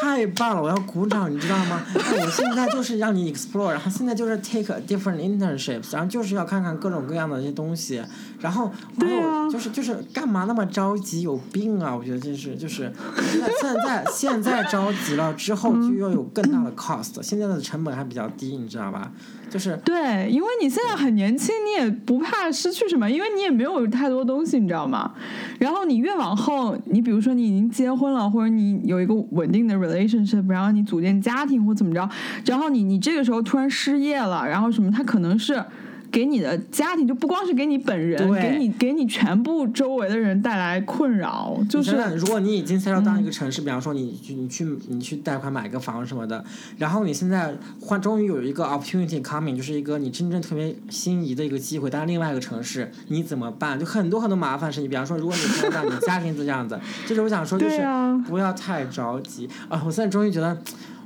[0.00, 0.62] 太棒了！
[0.62, 1.82] 我要鼓掌，你知道吗？
[1.94, 8.02] 我现在就是让你 explore，然后现在就是 take different internships，然后就是要看看各种各样的一些东西，
[8.40, 9.08] 然后对
[9.50, 11.20] 就是就是干嘛那么着急？
[11.20, 11.94] 有病啊！
[11.94, 12.92] 我觉得这是就是
[13.30, 19.12] 现在现在现在着急了，之后就要有更大的 cost，现在的成本还比较低，你知道吧？
[19.50, 25.12] 就是对，因为你现在很年轻，你也不怕失去什么，因为你也没有太多东西，你知道吗？
[25.58, 32.08] 然后你越往后，你比如说你已经结婚了，或者你有一个稳定的 relationship，然后你组建家庭或怎么着，
[32.46, 35.62] 然后你你这个时候突然失业了，然后什么，他可能是。
[36.10, 41.58] 给你的家庭就不光是给你本人，给你给你全部周围的人带来困扰。
[41.68, 46.44] 就是如果你已经塞到当一个城市，比方说你你去你去贷款买个房什么的，
[46.78, 53.78] 然后你现在换终于有一个 opportunity coming，就是一个你真正特别心仪的一个机会，但是另外一个城市你怎么办？
[53.78, 54.90] 就很多很多麻烦事情。
[54.90, 57.82] 比方说，如果你塞到你家庭这样子，就是我想说，就是
[58.26, 59.80] 不要太着急啊！
[59.86, 60.56] 我现在终于觉得。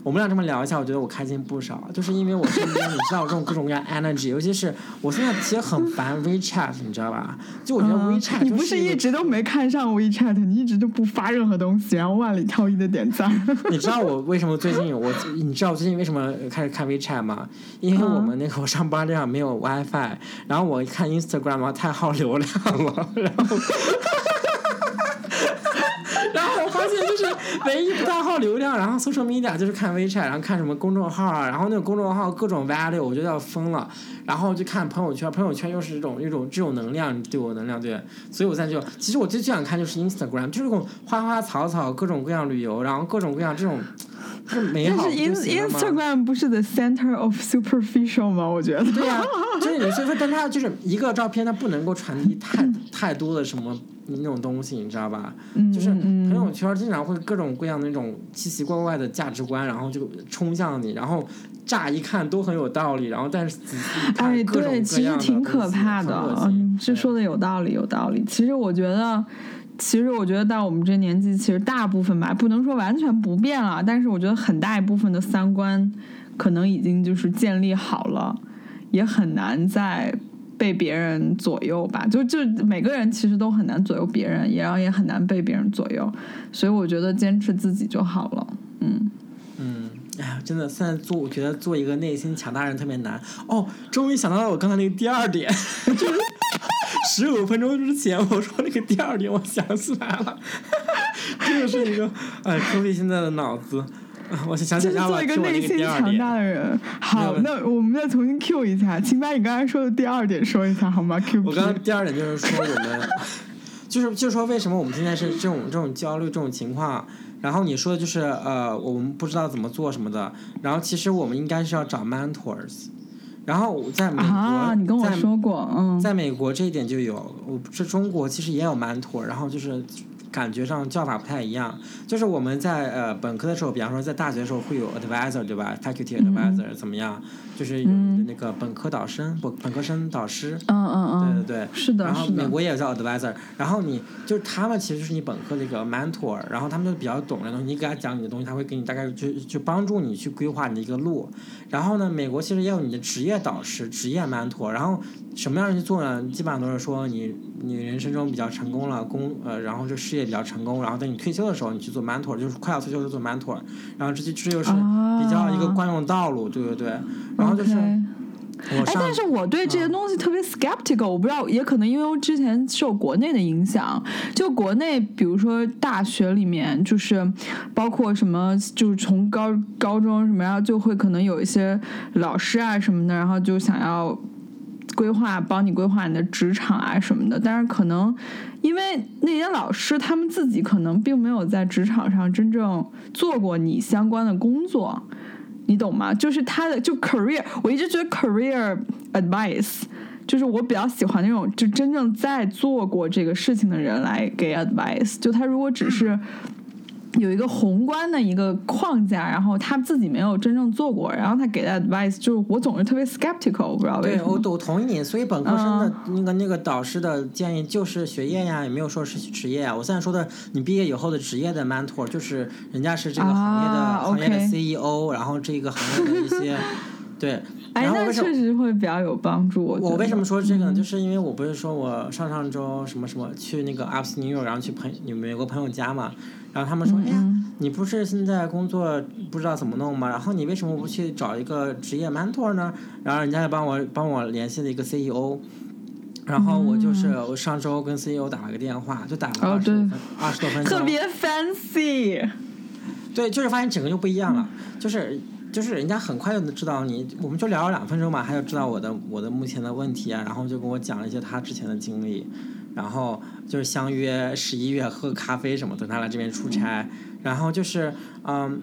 [0.05, 7.39] 我们俩这么聊一下，我觉得我开心不少，就是因为我身边你知道这种各种各样 energy，尤其是我现在其实很烦 WeChat，你知道吧？
[7.65, 13.33] 就我觉得 WeChat 你不是一直都没看上 WeChat，你一直都不发任何东西，然后万里挑一的点赞。
[13.71, 17.49] 你知道我为什么最近我你知道我最近为什么开始看 WeChat 吗？
[17.81, 22.51] 因为我们那个我上班地方没有 WiFi，然后我一看 Instagram 嘛太耗流量
[22.85, 23.57] 了，然后。
[27.67, 33.89] 唯一不太耗流量，然后 social media 就是看 WeChat，然后看什么公众号啊，然后那个公众号各种 value，我觉得要疯了。
[34.25, 43.79] 然后就看朋友圈，朋友圈又是一种一种这种能量对我能量对，所以我现在就其实我最最想看就是 Instagram，就是这种花花草草各种各样旅游，然后各种各样这种。
[44.47, 48.47] 是美好但是 Instagram 不是 the center of superficial 吗？
[48.47, 48.85] 我觉得。
[48.93, 49.23] 对呀，
[49.61, 55.35] 就是所以说，但它就是一个照片，它不能够传递太 太多的什么那种东西，你知道吧？
[55.73, 61.27] 就是朋友圈经常会各种各样的那种奇奇怪怪的价值观，然后就冲向你，然后
[61.67, 66.37] 乍一看都很有道理，然后但是仔细看各种各样的其实挺可怕的。
[66.47, 68.25] 嗯，是说的有道理，有道理。
[68.27, 69.25] 其实我觉得。
[69.77, 75.93] 其实我觉得到我们这年纪，其实大部分吧，不能说完全不变了，但是我觉得很大一部分的三观
[76.37, 78.37] 可能已经就是建立好了，
[78.93, 80.15] 也很难再
[80.59, 82.07] 被别人左右吧。
[82.07, 86.13] 就就每个人其实都很难左右别人，也然后也很难被别人左右，
[86.53, 88.47] 所以我觉得坚持自己就好了。
[88.81, 89.11] 嗯
[89.59, 93.21] 嗯，哎呀，真的现在做，我觉得做一个内心强大人特别难。
[93.47, 95.51] 哦，终于想到了我刚才那个第二点，
[95.87, 96.15] 就是。
[97.07, 100.39] 十五分钟之前我说那个第二点，我想起来了，
[101.41, 102.11] 真 的是一个
[102.45, 103.85] 哎，科比现在的脑子，
[104.49, 106.79] 我想起来了，做一个内心强大的人。
[107.01, 111.43] 好，那我们再重新 Q 一下，请把你刚才说的第二点说一下好吗？Q。
[111.45, 113.09] 我刚刚第二点就是说我们，
[113.89, 117.07] 就是就是说为什么我们现在是这种这种焦虑这种情况，
[117.41, 122.87] 然后你说的就是呃我们不知道怎么做什么的，然后其实我们应该是要找 mentors。
[123.47, 127.15] 然后在美国你跟我说过嗯，在美国这一点就有，
[127.47, 129.85] 我是中国其实也有 mentor，，然后就是
[130.35, 131.79] 感觉上叫法不太一样。
[132.09, 137.23] 就是我们在呃本科的时候，比方说在大学的时候会有 advisor 对吧？faculty advisor 怎么样？
[137.57, 137.89] 就是有
[138.27, 140.59] 那个本科导生，本本科生导师。
[140.67, 141.45] 嗯嗯嗯。
[141.47, 141.69] 对对对。
[141.73, 142.05] 是的。
[142.05, 151.31] 然后美国也叫 advisor，然后你就是他们其实就是你本科的一个 mentor，然后他们就比较懂这东西，你给他讲你的东西，他会给你大概就就帮助你去规划你的一个路。
[151.71, 155.01] 然后呢，美国其实也有你的职业导师、职业 mentor，然后
[155.37, 156.21] 什么样人去做呢？
[156.33, 163.59] 基本上都是说你你人生中比较成功了，工呃，然后这事业比较成功，然后等你退休的时候，你去做 mentor，就是快要退休就做 mentor，
[163.99, 166.89] 然后这就这就是比较一个惯用道路，对对对。
[167.37, 174.03] 然后就是，哎，但是我对这些东西特别 skeptical，我不知道，也可能因为我之前受国内的影响，
[174.35, 177.31] 就国内比如说大学里面，就是
[177.75, 181.79] 包括什么，就是从高高中什么，然后就会可能有一些
[182.15, 184.19] 老师啊什么的，然后就想要
[184.95, 188.15] 规划，帮你规划你的职场啊什么的，但是可能
[188.63, 188.81] 因为
[189.21, 195.03] 那些老师他们自己可能并没有在职场上真正做过你相关的工作。
[195.67, 196.13] 你懂吗？
[196.13, 198.79] 就是他的就 career，我一直觉得 career
[199.15, 199.85] advice
[200.27, 205.19] 就是我比较喜欢那种就真正在做过这个事情的人来给 advice。
[205.19, 206.19] 就他如果只是
[207.19, 214.25] 有一个宏观的一个框架，然后他自己没有真正做过，然后他给的 advice 就是我总是特别 skeptical，我不知道为什么。
[214.25, 215.03] 对，我我同意你。
[215.05, 219.75] 所以本科生的那个那个导师的建议就是学业呀，也没有说是职业啊。
[219.75, 226.57] 我现在说的，你毕业以后的职业的 mentor 就是人家是这个行业的行业的 CEO，然后这个行业的一些
[227.19, 227.43] 对。
[227.75, 229.65] 哎，那确实会比较有帮助。
[229.65, 230.73] 我为什么说这个呢？
[230.73, 236.13] 就是因为我不是说我上上周什么什么去那个 Ups New York，然后去朋你美国朋友家嘛。
[236.55, 240.09] 然后他们说：“哎呀，你不是现在工作不知道怎么弄吗？
[240.09, 242.73] 然后你为什么不去找一个职业 mentor 呢？”
[243.05, 245.39] 然后人家就帮我帮我联系了一个 CEO。
[246.25, 250.79] 然后我就是我上周跟 CEO 打了个电话，就打了二十分二十多分钟。
[250.79, 252.27] 特别 fancy。
[253.15, 255.21] 对，就是发现整个就不一样了，就是
[255.53, 262.27] 就是人家很快就能知道你，我们就聊了两分钟嘛，他就知道我的我的目前的问题啊，然后就跟我讲了一些他之前的经历。
[262.75, 266.89] 然后就是相约十一月喝咖啡什么，等他来这边出差。
[267.23, 268.61] 然后就是嗯，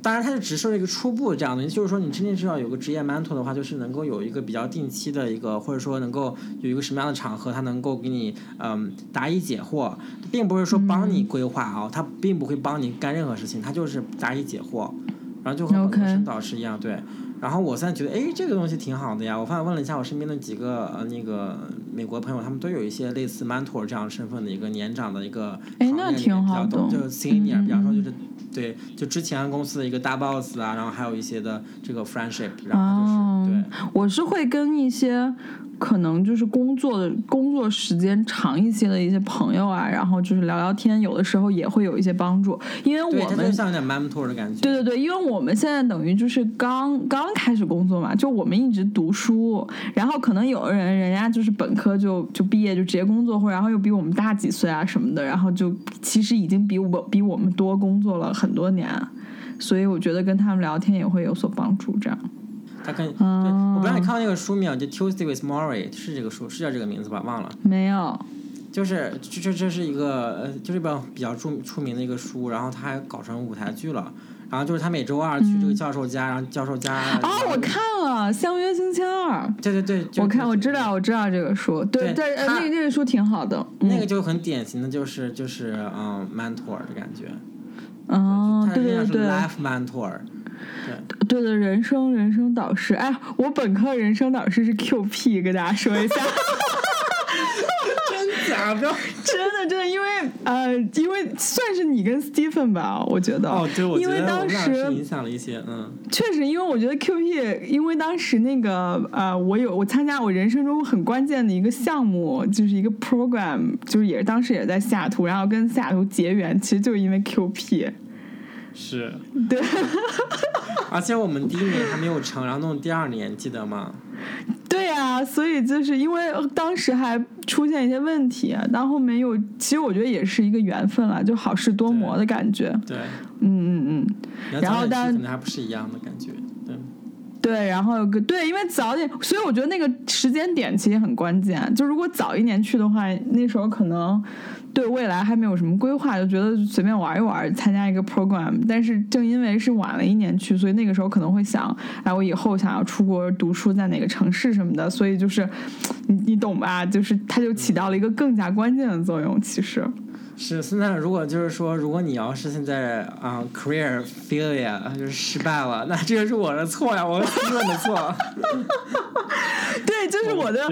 [0.00, 9.94] 当然他就只是一个初步这样的，就是说你真正知道有个职业 mentor 的话，就是能够有一个比较定期的一个，或者说能够有一个什么样的场合，他能够给你嗯答疑解惑，
[10.30, 14.90] 并不是说帮你规划啊，他并不会帮你干任何事情，他就是答疑解惑，
[15.42, 16.98] 然后就和本科生导师一样，对。
[17.40, 19.38] 然后我现在觉得，哎，这个东西挺好的呀。
[19.38, 21.58] 我发现问了一下我身边的几个呃那个
[21.94, 28.12] 美国朋友，他们都有一些类似 mentor 这样身份的一个年长的一个行业里面比较懂，就 senior，比方说就是
[28.52, 33.64] 对，就之前公司的一个大 boss 啊，然后还有一些的这个 friendship，然后就是对。
[33.92, 35.34] 我是会跟一些。
[35.80, 42.58] 可能就是工作的工作时间长一些的一些朋友啊，然后就是聊聊天，有的时候也会有一些帮助。
[42.82, 44.60] 因为我们像有点 mentor 的感觉。
[44.60, 58.88] 对对对，因为我们现在等于就是刚刚开始工作嘛，就我们一直读书，然后可能有的人人家就是本科就就毕业就直接工作，或然后又比我们大几岁啊什么的，然后就其实已经比我比我们多工作了很多年，
[59.58, 62.18] 所以我觉得跟他们聊天也会有所帮助，这样。
[62.84, 64.74] 他跟对，我不知道你看过那个书没有？
[64.74, 67.20] 就 Tuesday with Mori 是这个书，是叫这个名字吧？
[67.20, 67.50] 忘了。
[67.62, 68.18] 没有。
[68.70, 74.12] 就是这这这是一个呃，就是本比较著出名的一个书，然后他还搞成舞台剧了。
[74.50, 77.18] 然后就是他每周二去这个教授家，然后教授家。
[77.22, 79.46] 哦，我看了《相约星期二》。
[79.62, 80.06] 对对对。
[80.22, 81.84] 我看，我知道，我知道这个书。
[81.84, 83.66] 对对，那那个书挺好的。
[83.80, 87.26] 那个就很典型的就是就是嗯，mentor 的感觉。
[88.06, 89.26] 哦，对对对。
[89.26, 90.12] Life mentor。
[91.28, 96.14] 对的，人生人生导师，哎，我本科人生导师是 Q P，跟大家说一下。
[98.74, 98.94] 真假的？
[99.24, 100.06] 真的真的，因为
[100.44, 103.48] 呃，因为算是你跟 Stephen 吧，我觉得。
[103.48, 105.90] 哦，对，我觉得当时影响了一些，嗯。
[106.10, 117.88] 确实，因为我觉得 Q P，因为当时那个呃，我有我参加我人生中很关键的一个项目，就是一个 program，就是也是当时也在西雅图，然后跟西雅图结缘，其实就是因为 Q P。
[118.80, 119.12] 是，
[119.50, 119.60] 对，
[120.88, 123.92] 而且我们第一年还没有成，然后弄第二年，记得吗？
[124.68, 132.72] 对啊，所以就是因为当时还出现一些问题，但后面又，其实我觉得也是一个缘分了，就好事多磨的感觉。
[132.86, 132.96] 对，
[133.40, 134.06] 嗯嗯嗯。
[134.62, 136.30] 然后但可能还不是一样的感觉，
[136.64, 136.76] 对。
[137.42, 141.74] 对，然后有个对，因为早点，所以我觉得那个时间点其实很关键。
[141.74, 144.22] 就如果早一年去的话，那时候可能。
[144.78, 148.56] 对未来还没有什么规划，就觉得随便玩一玩，参加一个 program。
[148.68, 154.88] 但是正因为是晚了一年去，所以那个时候可能会想，哎，我以后想要出国读书，在哪个城市什么的。
[154.88, 155.48] 所以就是，
[156.06, 156.86] 你你懂吧？
[156.86, 159.40] 就是它就起到了一个更加关键的作用。
[159.40, 159.84] 其实
[160.38, 168.14] 是现在，如果就是说，如果你要是现在啊，career failure 就是失败了，那这个是我的错呀，我是你的错。
[169.84, 170.68] 对，就是我的，我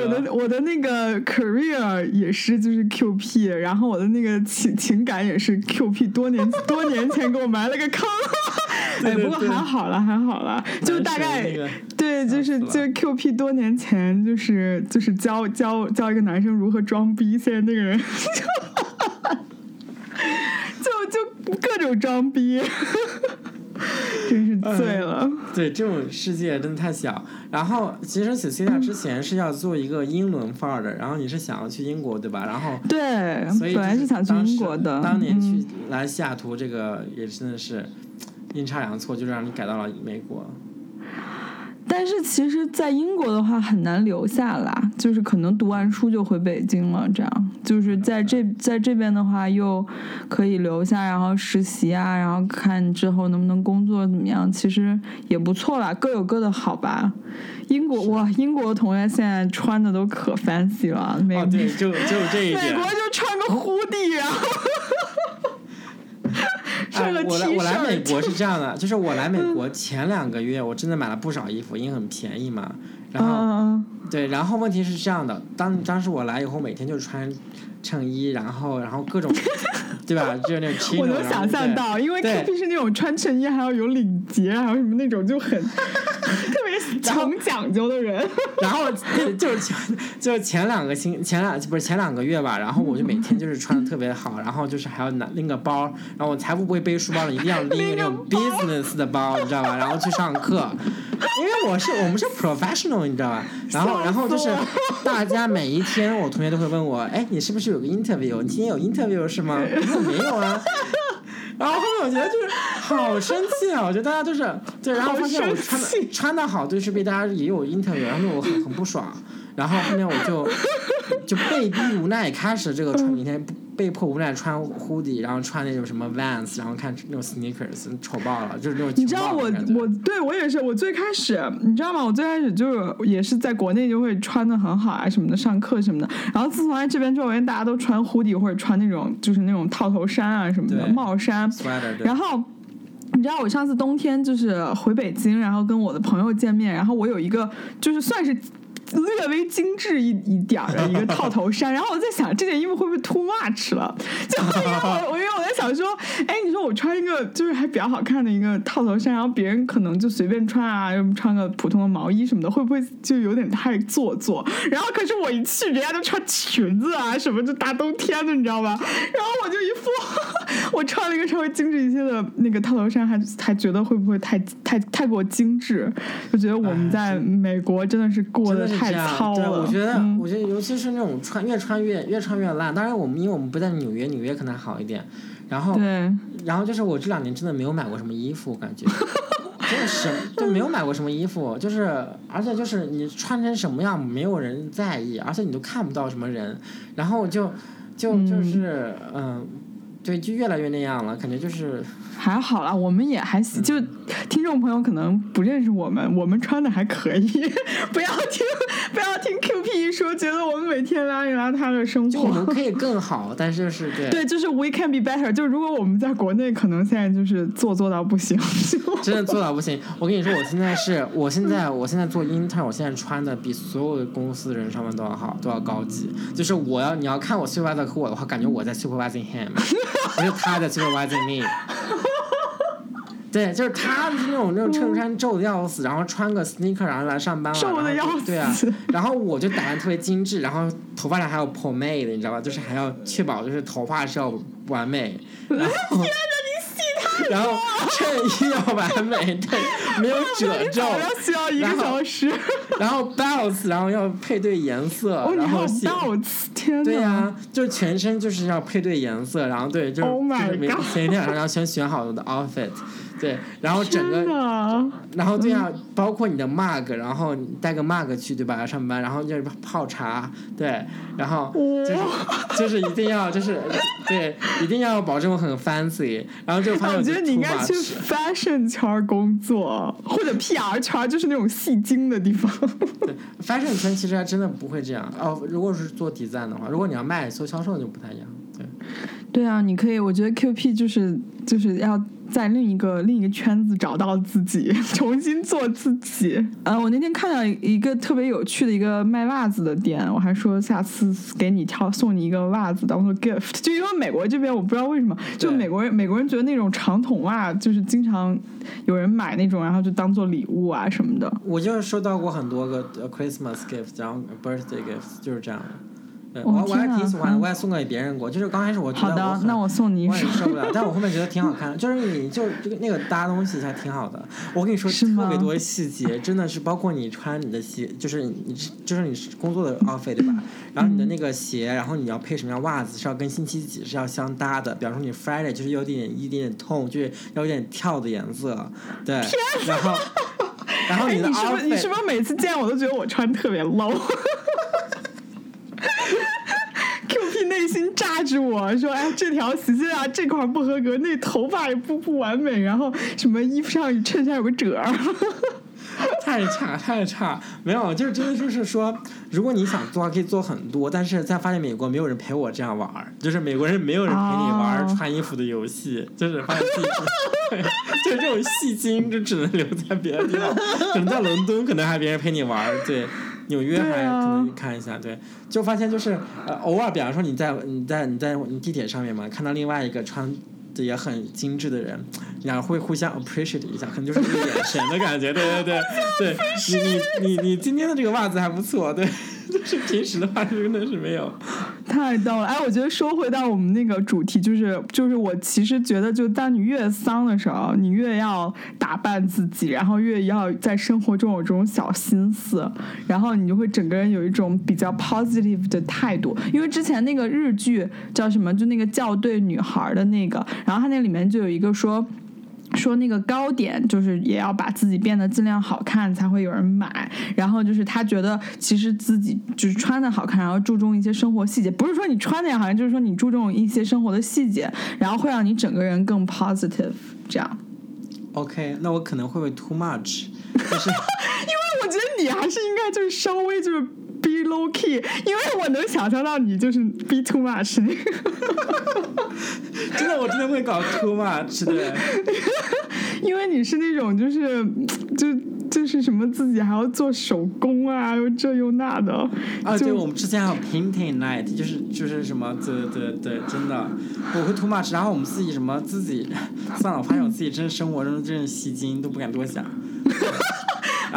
[0.00, 8.08] 我的我的那个 career 也是就是 Q P，然后我的那个情情感也是 Q P，多年多年前给我埋了个坑，
[9.04, 11.42] 哎，不过还好了，还好了，就大概
[11.96, 17.98] 对，就是就 Q P 多年前就是就是教教教一个男生如何装逼，现在那个人
[20.80, 22.60] 就就各种装逼。
[24.28, 25.26] 真是醉了。
[25.54, 27.24] 对，这种世界真的太小。
[27.50, 32.44] 然后，其实 Cecilia 之前是要做一个英伦范儿的，然后你是想要去英国，对吧？
[32.44, 35.00] 然后，对，所以本来是想去英国的。
[35.00, 37.84] 当年去来西雅图，这个也真的是
[38.54, 40.44] 阴差阳错，就让你改到了美国。
[41.88, 47.08] 但是其实，在英国的话很难留下啦，就是可能读完书就回北京了。
[47.12, 49.84] 这样，就是在这在这边的话，又
[50.28, 54.96] 可以留下，然后实习啊，然后看之后能不能工作怎么样，其实
[55.26, 57.12] 也不错啦，各有各的好吧。
[57.66, 64.28] 英国哇，英国的同学现在穿的都可 fancy 了，美对，就就这一 美国就穿个 hoodie 啊。
[67.00, 67.56] 穿个 T 恤。
[67.56, 72.72] 我来我来美国是这样的，就是我来美国前两个月，我真的买了不少衣服，因为很便宜嘛。
[73.12, 73.80] 然后
[74.10, 77.32] 对，然后问题是这样的，当当时我来以后，每天就穿。
[77.82, 79.32] 衬衣，然后，然后各种，
[80.06, 80.36] 对吧？
[80.44, 80.98] 就是那种。
[80.98, 85.58] 我能想象到，因为 K P 是那种穿衬衣还要有领结，还有什么那种就很
[87.02, 88.28] 特别讲讲究的人。
[88.60, 88.90] 然后
[89.38, 89.76] 就是前
[90.20, 95.84] 就是前两个星前两不是前两个月吧，然后我就每天就是穿的特别好，然后就是还要拿拎个包，
[96.18, 99.76] 然后我才不会背书包呢，一定要拎一个那种 business 的包，你知道吧？
[99.76, 100.70] 然后去上课，
[101.38, 103.44] 因为我是我们是 professional，你知道吧？
[103.70, 104.54] 然后然后就是
[105.02, 107.70] 大家每一天，我同学都会问我，哎，你是不是？
[107.70, 109.56] 有个 interview，你今天有 interview 是吗？
[110.04, 110.60] 没有啊。
[111.60, 112.48] 然后后面我觉得就是
[112.80, 113.84] 好生气啊！
[113.84, 114.38] 我觉得大家都是
[114.82, 119.12] 对，然后发现我穿的穿的好，就是被大家也有 interview，然后我很很不爽。
[119.54, 120.48] 然后后面我就
[121.26, 123.44] 就被逼无奈开始这个穿明天
[123.80, 128.92] 被迫无奈穿 hoodie，然后穿那种什么 Vans，然后看那种 sneakers，丑爆了，就是那种。
[128.94, 132.04] 你知道我我对我也是，我最开始你知道吗？
[132.04, 136.06] 我最开始就是也是在国内就会穿的很好啊什么的，上课什么的。
[136.34, 141.50] 然后自从来这边之后，因为大家都穿 hoodie 或者穿那种就是那种套头衫啊什么的帽衫，
[142.04, 142.44] 然后
[143.14, 147.48] 你知道我上次冬天就是回北京，然后跟我的朋友见面，然后我有一个
[147.80, 148.36] 就是算是。
[148.92, 153.94] 略微精致一一点的一个套头衫，然后我在想这件衣服会不会 too much 了？
[154.28, 155.86] 就因为我，我又在想说，
[156.26, 164.46] 哎，你说我穿一个就是还比较好看的一个套头衫，然后别人可能就随便穿啊，又穿个普通的毛衣什么的，会不会就有点太做作？
[164.70, 168.70] 然后可是我一去，人家都穿裙子啊什么，就大冬天的，你知道吧？
[168.70, 175.92] 然后我就一副我穿了一个稍微精致一些的那个套头衫，还还觉得会不会太太太过精致？
[176.32, 178.70] 就觉得我们在美国真的是过得。
[178.70, 182.74] 太糙了，对，我觉得，我觉得尤其是那种穿越穿越越穿越烂。
[182.74, 185.04] 当然，我们因为我们不在纽约，纽约可能还好一点。
[185.50, 185.74] 然后，
[186.46, 188.86] 然后就是我这两年真的没有买过什么衣服，感觉
[189.68, 191.58] 真的是就没有买过什么衣服。
[191.58, 196.58] 就是而且就是你穿成什么样，没有人在意，而且你都看不到什么人。
[196.94, 197.52] 然后就
[197.96, 199.46] 就就是嗯。
[200.02, 201.84] 对，就越来越那样了，感觉就是
[202.16, 203.62] 还好啦，我们也还行。
[203.62, 203.78] 就
[204.30, 207.28] 听众朋友可能不认识我们，我们穿的还可以。
[207.92, 208.46] 不要听，
[208.94, 212.20] 不要听 Q P 一说，觉得我们每天邋里邋遢的生活。
[212.22, 214.08] 我们 可以更好，但是是对。
[214.10, 215.30] 对，就是 We can be better。
[215.30, 218.38] 就如果我们在国内，可能现在就是做做到不行。
[219.02, 219.78] 真的做到不行。
[219.98, 226.10] 我跟你说，我现在是，我现在，我现在做 intern，我现在穿的比所有的公司的人上面都要好，都要高级。
[226.34, 229.50] 就是我要，你要看我 supervisor 和我的话，感觉我在 supervising him。
[230.16, 231.46] 不是他的 supervising me，
[233.32, 238.54] 对，就是他是那种那种衬衫皱的要死，然后穿个 sneaker 然后来上班了，皱的要死，对啊，
[238.88, 242.40] 然后我就打扮特别精致，然后头发上还有 pomade，你知道吧？
[242.40, 244.32] 就是还要确保就是头发是要
[244.68, 245.18] 完美，
[245.48, 246.04] 然后。
[247.30, 247.52] 然后
[247.90, 249.58] 衬衣要完美，对，
[250.00, 250.82] 没有褶皱。
[251.22, 252.30] 需要一个小时。
[252.78, 256.24] 然后 belts，然后要配对颜色，然后 bounce，
[256.54, 262.70] 天对呀，就全身就是要配对颜色，然后对，就是就是每前一天晚上要先选好我的 outfit。
[263.20, 264.24] 对，然后整个，
[265.14, 268.58] 然后这样，包括你的 mug，然后带个 mug 去，对吧？
[268.58, 270.84] 要上班，然后就是泡茶，对，
[271.16, 271.98] 然后就是
[272.56, 273.60] 就是一定要就是
[274.08, 282.50] 对，一定要保证很 fancy，然后就发现我觉得你应该去 fashion 圈工作，或者 PR 圈，就是那种戏精的地方。
[283.00, 285.42] 对，fashion 圈其实还真的不会这样哦。
[285.48, 288.26] 如果是做 design 的话，如果你要卖做销售就不太一样。
[288.56, 288.66] 对，
[289.32, 292.02] 对啊，你可以，我觉得 QP 就是就是要。
[292.30, 296.38] 在另一个另一个圈子找到自己， 重新做自己。
[296.62, 303.60] 呃，我那天看到一个特别有趣的一个卖袜子的店，我还说下次给你挑送你一个袜子当做 gift。
[303.60, 308.38] 就因为美国这边，我不知道为什么，就美国人美国人觉得那种长筒袜就是经常
[308.86, 311.28] 有人买那种，然后就当做礼物啊什么的。
[311.44, 315.66] 我就是收到过很多个 Christmas gift，然后 birthday gift，就是这样的。
[316.44, 318.30] 我我还挺喜欢的，我也送给别人过。
[318.30, 320.70] 就是刚开始我觉得我那我送你一双，受不了。
[320.72, 324.22] 但我后面觉得挺好看的， 就是你就这个那个搭东西还挺好的。
[324.54, 328.54] 我跟你说，特别多细节，真的是包括你穿你的鞋，就是你
[328.84, 330.34] 就是你工作的 outfit 对吧？
[330.72, 334.74] 然后你的那个鞋，然后你要配什么样袜子，是要跟星期几是要相搭的。
[334.74, 338.70] 比方说你 Friday 就是有点一点点痛，就是要有点跳的颜色，
[339.04, 339.16] 对。
[339.66, 339.94] 然后
[340.88, 343.98] 然后你的 outfit，你是不是每次见我都觉得我穿特别 low？Q
[348.24, 354.86] 心炸着我说：“哎，这条鞋啊，这块不合格，那头发也不不完美，然后什么衣服上衬衫有个褶儿。
[356.24, 358.96] ”太差太差，没有，就是真的就是说，
[359.30, 366.88] 如果你想做，可以做很多，但是在发现美国没有人陪我这样玩儿，就是美国人没有人陪你玩穿衣服的游戏，就是发现自己，
[368.04, 370.54] 就是这种戏精就只能留在别的地方，
[370.92, 373.06] 可能在伦敦可能还别人陪你玩儿，对，
[373.50, 375.18] 纽约还可能看一下，对，
[375.50, 380.38] 就发现就是呃偶尔，比方说你在你在你在你地铁上面嘛，看到另外一个穿的。
[380.80, 382.02] 也很精致的人，
[382.42, 385.78] 然后会互相 appreciate 一下，可能就是一个眼神的感觉，对对
[386.18, 386.36] 对，对
[387.20, 389.06] 你你你你今天的这个袜子还不错，对。
[389.64, 391.32] 是平时的话，真的是没有。
[391.86, 392.44] 太逗了！
[392.44, 402.70] 哎，我觉得说回到我们那个主题，就是就是我其实觉得，就当你越丧的时候，你越要打扮自己，然后越要在生活中有这种小心思，
[403.06, 406.36] 然后你就会整个人有一种比较 positive 的态度。
[406.52, 412.06] 因为之前那个日剧叫什么，就那个校对女孩的那个，然后它那里面就有一个说。
[412.74, 426.92] 说那个糕点就是也要把自己变得尽量好看才会有人买，然后就是他觉得其实自己就是穿的好看，然后注重一些生活细节，不是说你穿的也好像，就是说你注重一些生活的细节，然后会让你整个人更 positive
[427.28, 427.58] 这样。
[428.32, 430.26] OK，那我可能会不会 too much？
[430.54, 430.90] 就是
[431.42, 433.86] 因为我觉得你还是应该就是稍微就是。
[434.22, 436.78] be low key，因为我能想象到你就是
[437.08, 438.20] be too much 那个，
[439.96, 441.96] 真的我真的会搞 too much 的，
[443.24, 444.62] 因为你是那种就是
[445.16, 445.26] 就
[445.70, 449.12] 就是什么自己还要做手工啊，又这又那的。
[449.62, 453.86] 啊，对，我们之前还有 painting night，就是就是什么，对对对，真的
[454.34, 456.28] 我会 too much，然后我们自己什么自己
[456.78, 459.64] 算了，我发现我自己真的生活中真的戏精，都不敢多想。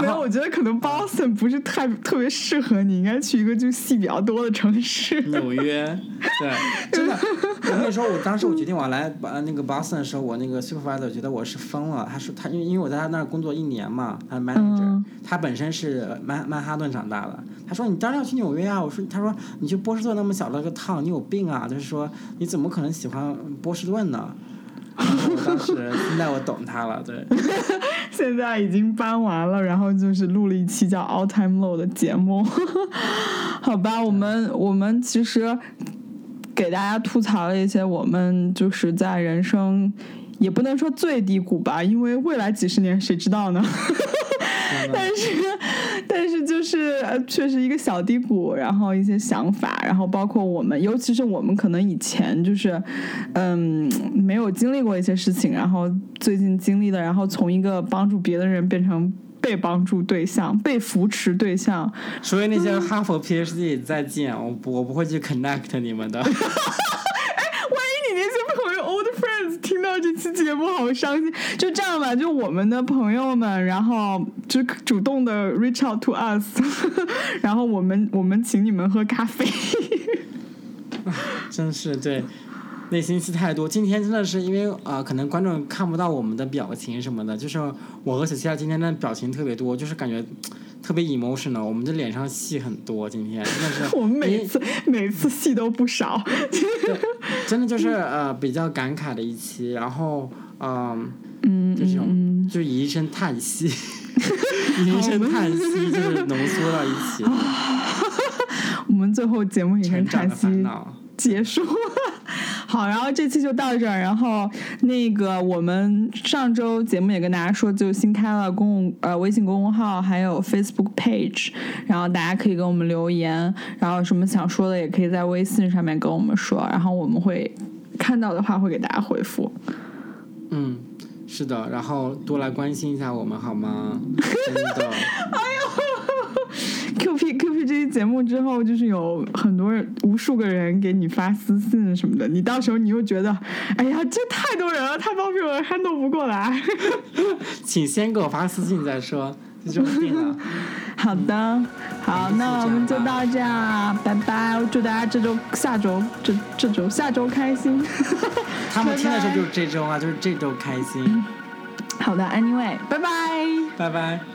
[0.01, 5.21] 没有，我觉得可能 Boston 不是太特别适合你，应该去一个就戏比较多的城市。
[5.23, 5.85] 纽约，
[6.39, 6.51] 对，
[6.91, 7.17] 真的。
[7.63, 12.07] 我跟你说，我当时我决定我来把那个 Boston 的时候，我那个 supervisor 觉得我是疯了。
[12.11, 17.43] 他说他因为因为我在他那儿工作一年嘛，他 manager，他本身是曼曼哈顿长大的。
[17.65, 18.83] 他说你当然要去纽约啊！
[18.83, 21.67] 我说他说你去波士顿那么小的个 town，你有病啊！
[21.67, 24.33] 就是说你怎么可能喜欢波士顿呢？
[24.95, 25.73] 我当时
[26.09, 27.25] 现在我懂他了，对。
[28.11, 32.45] 现在已经搬完了，然后就是录了一期叫《All Time Low》的节目。
[33.61, 35.57] 好吧，我们我们其实
[36.53, 39.91] 给大家吐槽了一些我们就是在人生
[40.39, 43.63] 也不能说最低谷吧，因为未来几十年谁知道呢？
[44.91, 45.29] 但是，
[46.07, 52.81] 但是就是确实一个小低谷，然后一些想法，然后包括我们，尤其是我们可能以前就是，
[53.33, 55.89] 嗯，没有经历过一些事情，然后
[56.19, 61.91] 最近经历的，然后从一个帮助别的人变成被帮助对象、被扶持对象。
[62.21, 66.23] 所以那些哈佛 PhD 再见，我不我不会去 connect 你们的。
[69.61, 76.59] 听到这期节目好伤心，就这样吧，就我们的朋友们，然后就主动的 reach out to us，
[77.41, 79.45] 然后我们我们请你们喝咖啡。
[81.49, 82.23] 真是对，
[82.89, 83.67] 内心戏太多。
[83.67, 87.59] 今天真的是因为呃，可能观众看不到我们的表情什么的，就是
[88.03, 90.23] 我和小七今天的表情特别多，就是感觉。
[90.83, 93.95] 特别 emotional，我们这脸上戏很多，今天真的是。
[93.95, 96.21] 我们每次每次戏都不少。
[97.47, 100.29] 真的就是呃比较感慨的一期，然后
[100.59, 101.11] 嗯
[101.43, 103.65] 嗯，就这种就是一声叹息，
[104.85, 105.57] 一声叹息
[105.89, 107.23] 就是浓缩到一起。
[108.87, 110.47] 我们最后节目一声叹息
[111.15, 111.61] 结束。
[112.73, 113.99] 好，然后这期就到这儿。
[113.99, 114.49] 然后
[114.81, 121.51] 那个，我们上周节目也跟大家说，就新开了公共呃微信公众号，还有 Facebook page，
[121.85, 127.53] 然后大家可以给我们留言，然后什么想说的也可以在微信上面跟我们说，然后我们会
[127.99, 129.53] 看到的话会给大家回复。
[130.49, 130.79] 嗯，
[131.27, 134.01] 是的，然后多来关心一下我们好吗？
[134.47, 134.89] 真的。
[134.89, 135.39] 哎
[135.77, 135.92] 呦。
[137.03, 143.37] Q P Q P 这期节目之后，就是有很多人、无数个人给你发私信什么的，你到时候你又觉得，
[143.77, 146.61] 哎呀，这太多人了，太方便了，handle 不过来。
[147.63, 149.35] 请先给我发私信再说，
[149.69, 150.35] 就定了。
[150.95, 151.65] 好的，
[152.01, 154.63] 好，那我们就到这样，拜拜！
[154.71, 157.83] 祝大家这周、下周、这这周、下周开心。
[158.73, 161.23] 他们听的时候就是这周啊，就是这周开心。
[161.99, 163.09] 好的，Anyway，拜拜，
[163.77, 164.32] 拜拜。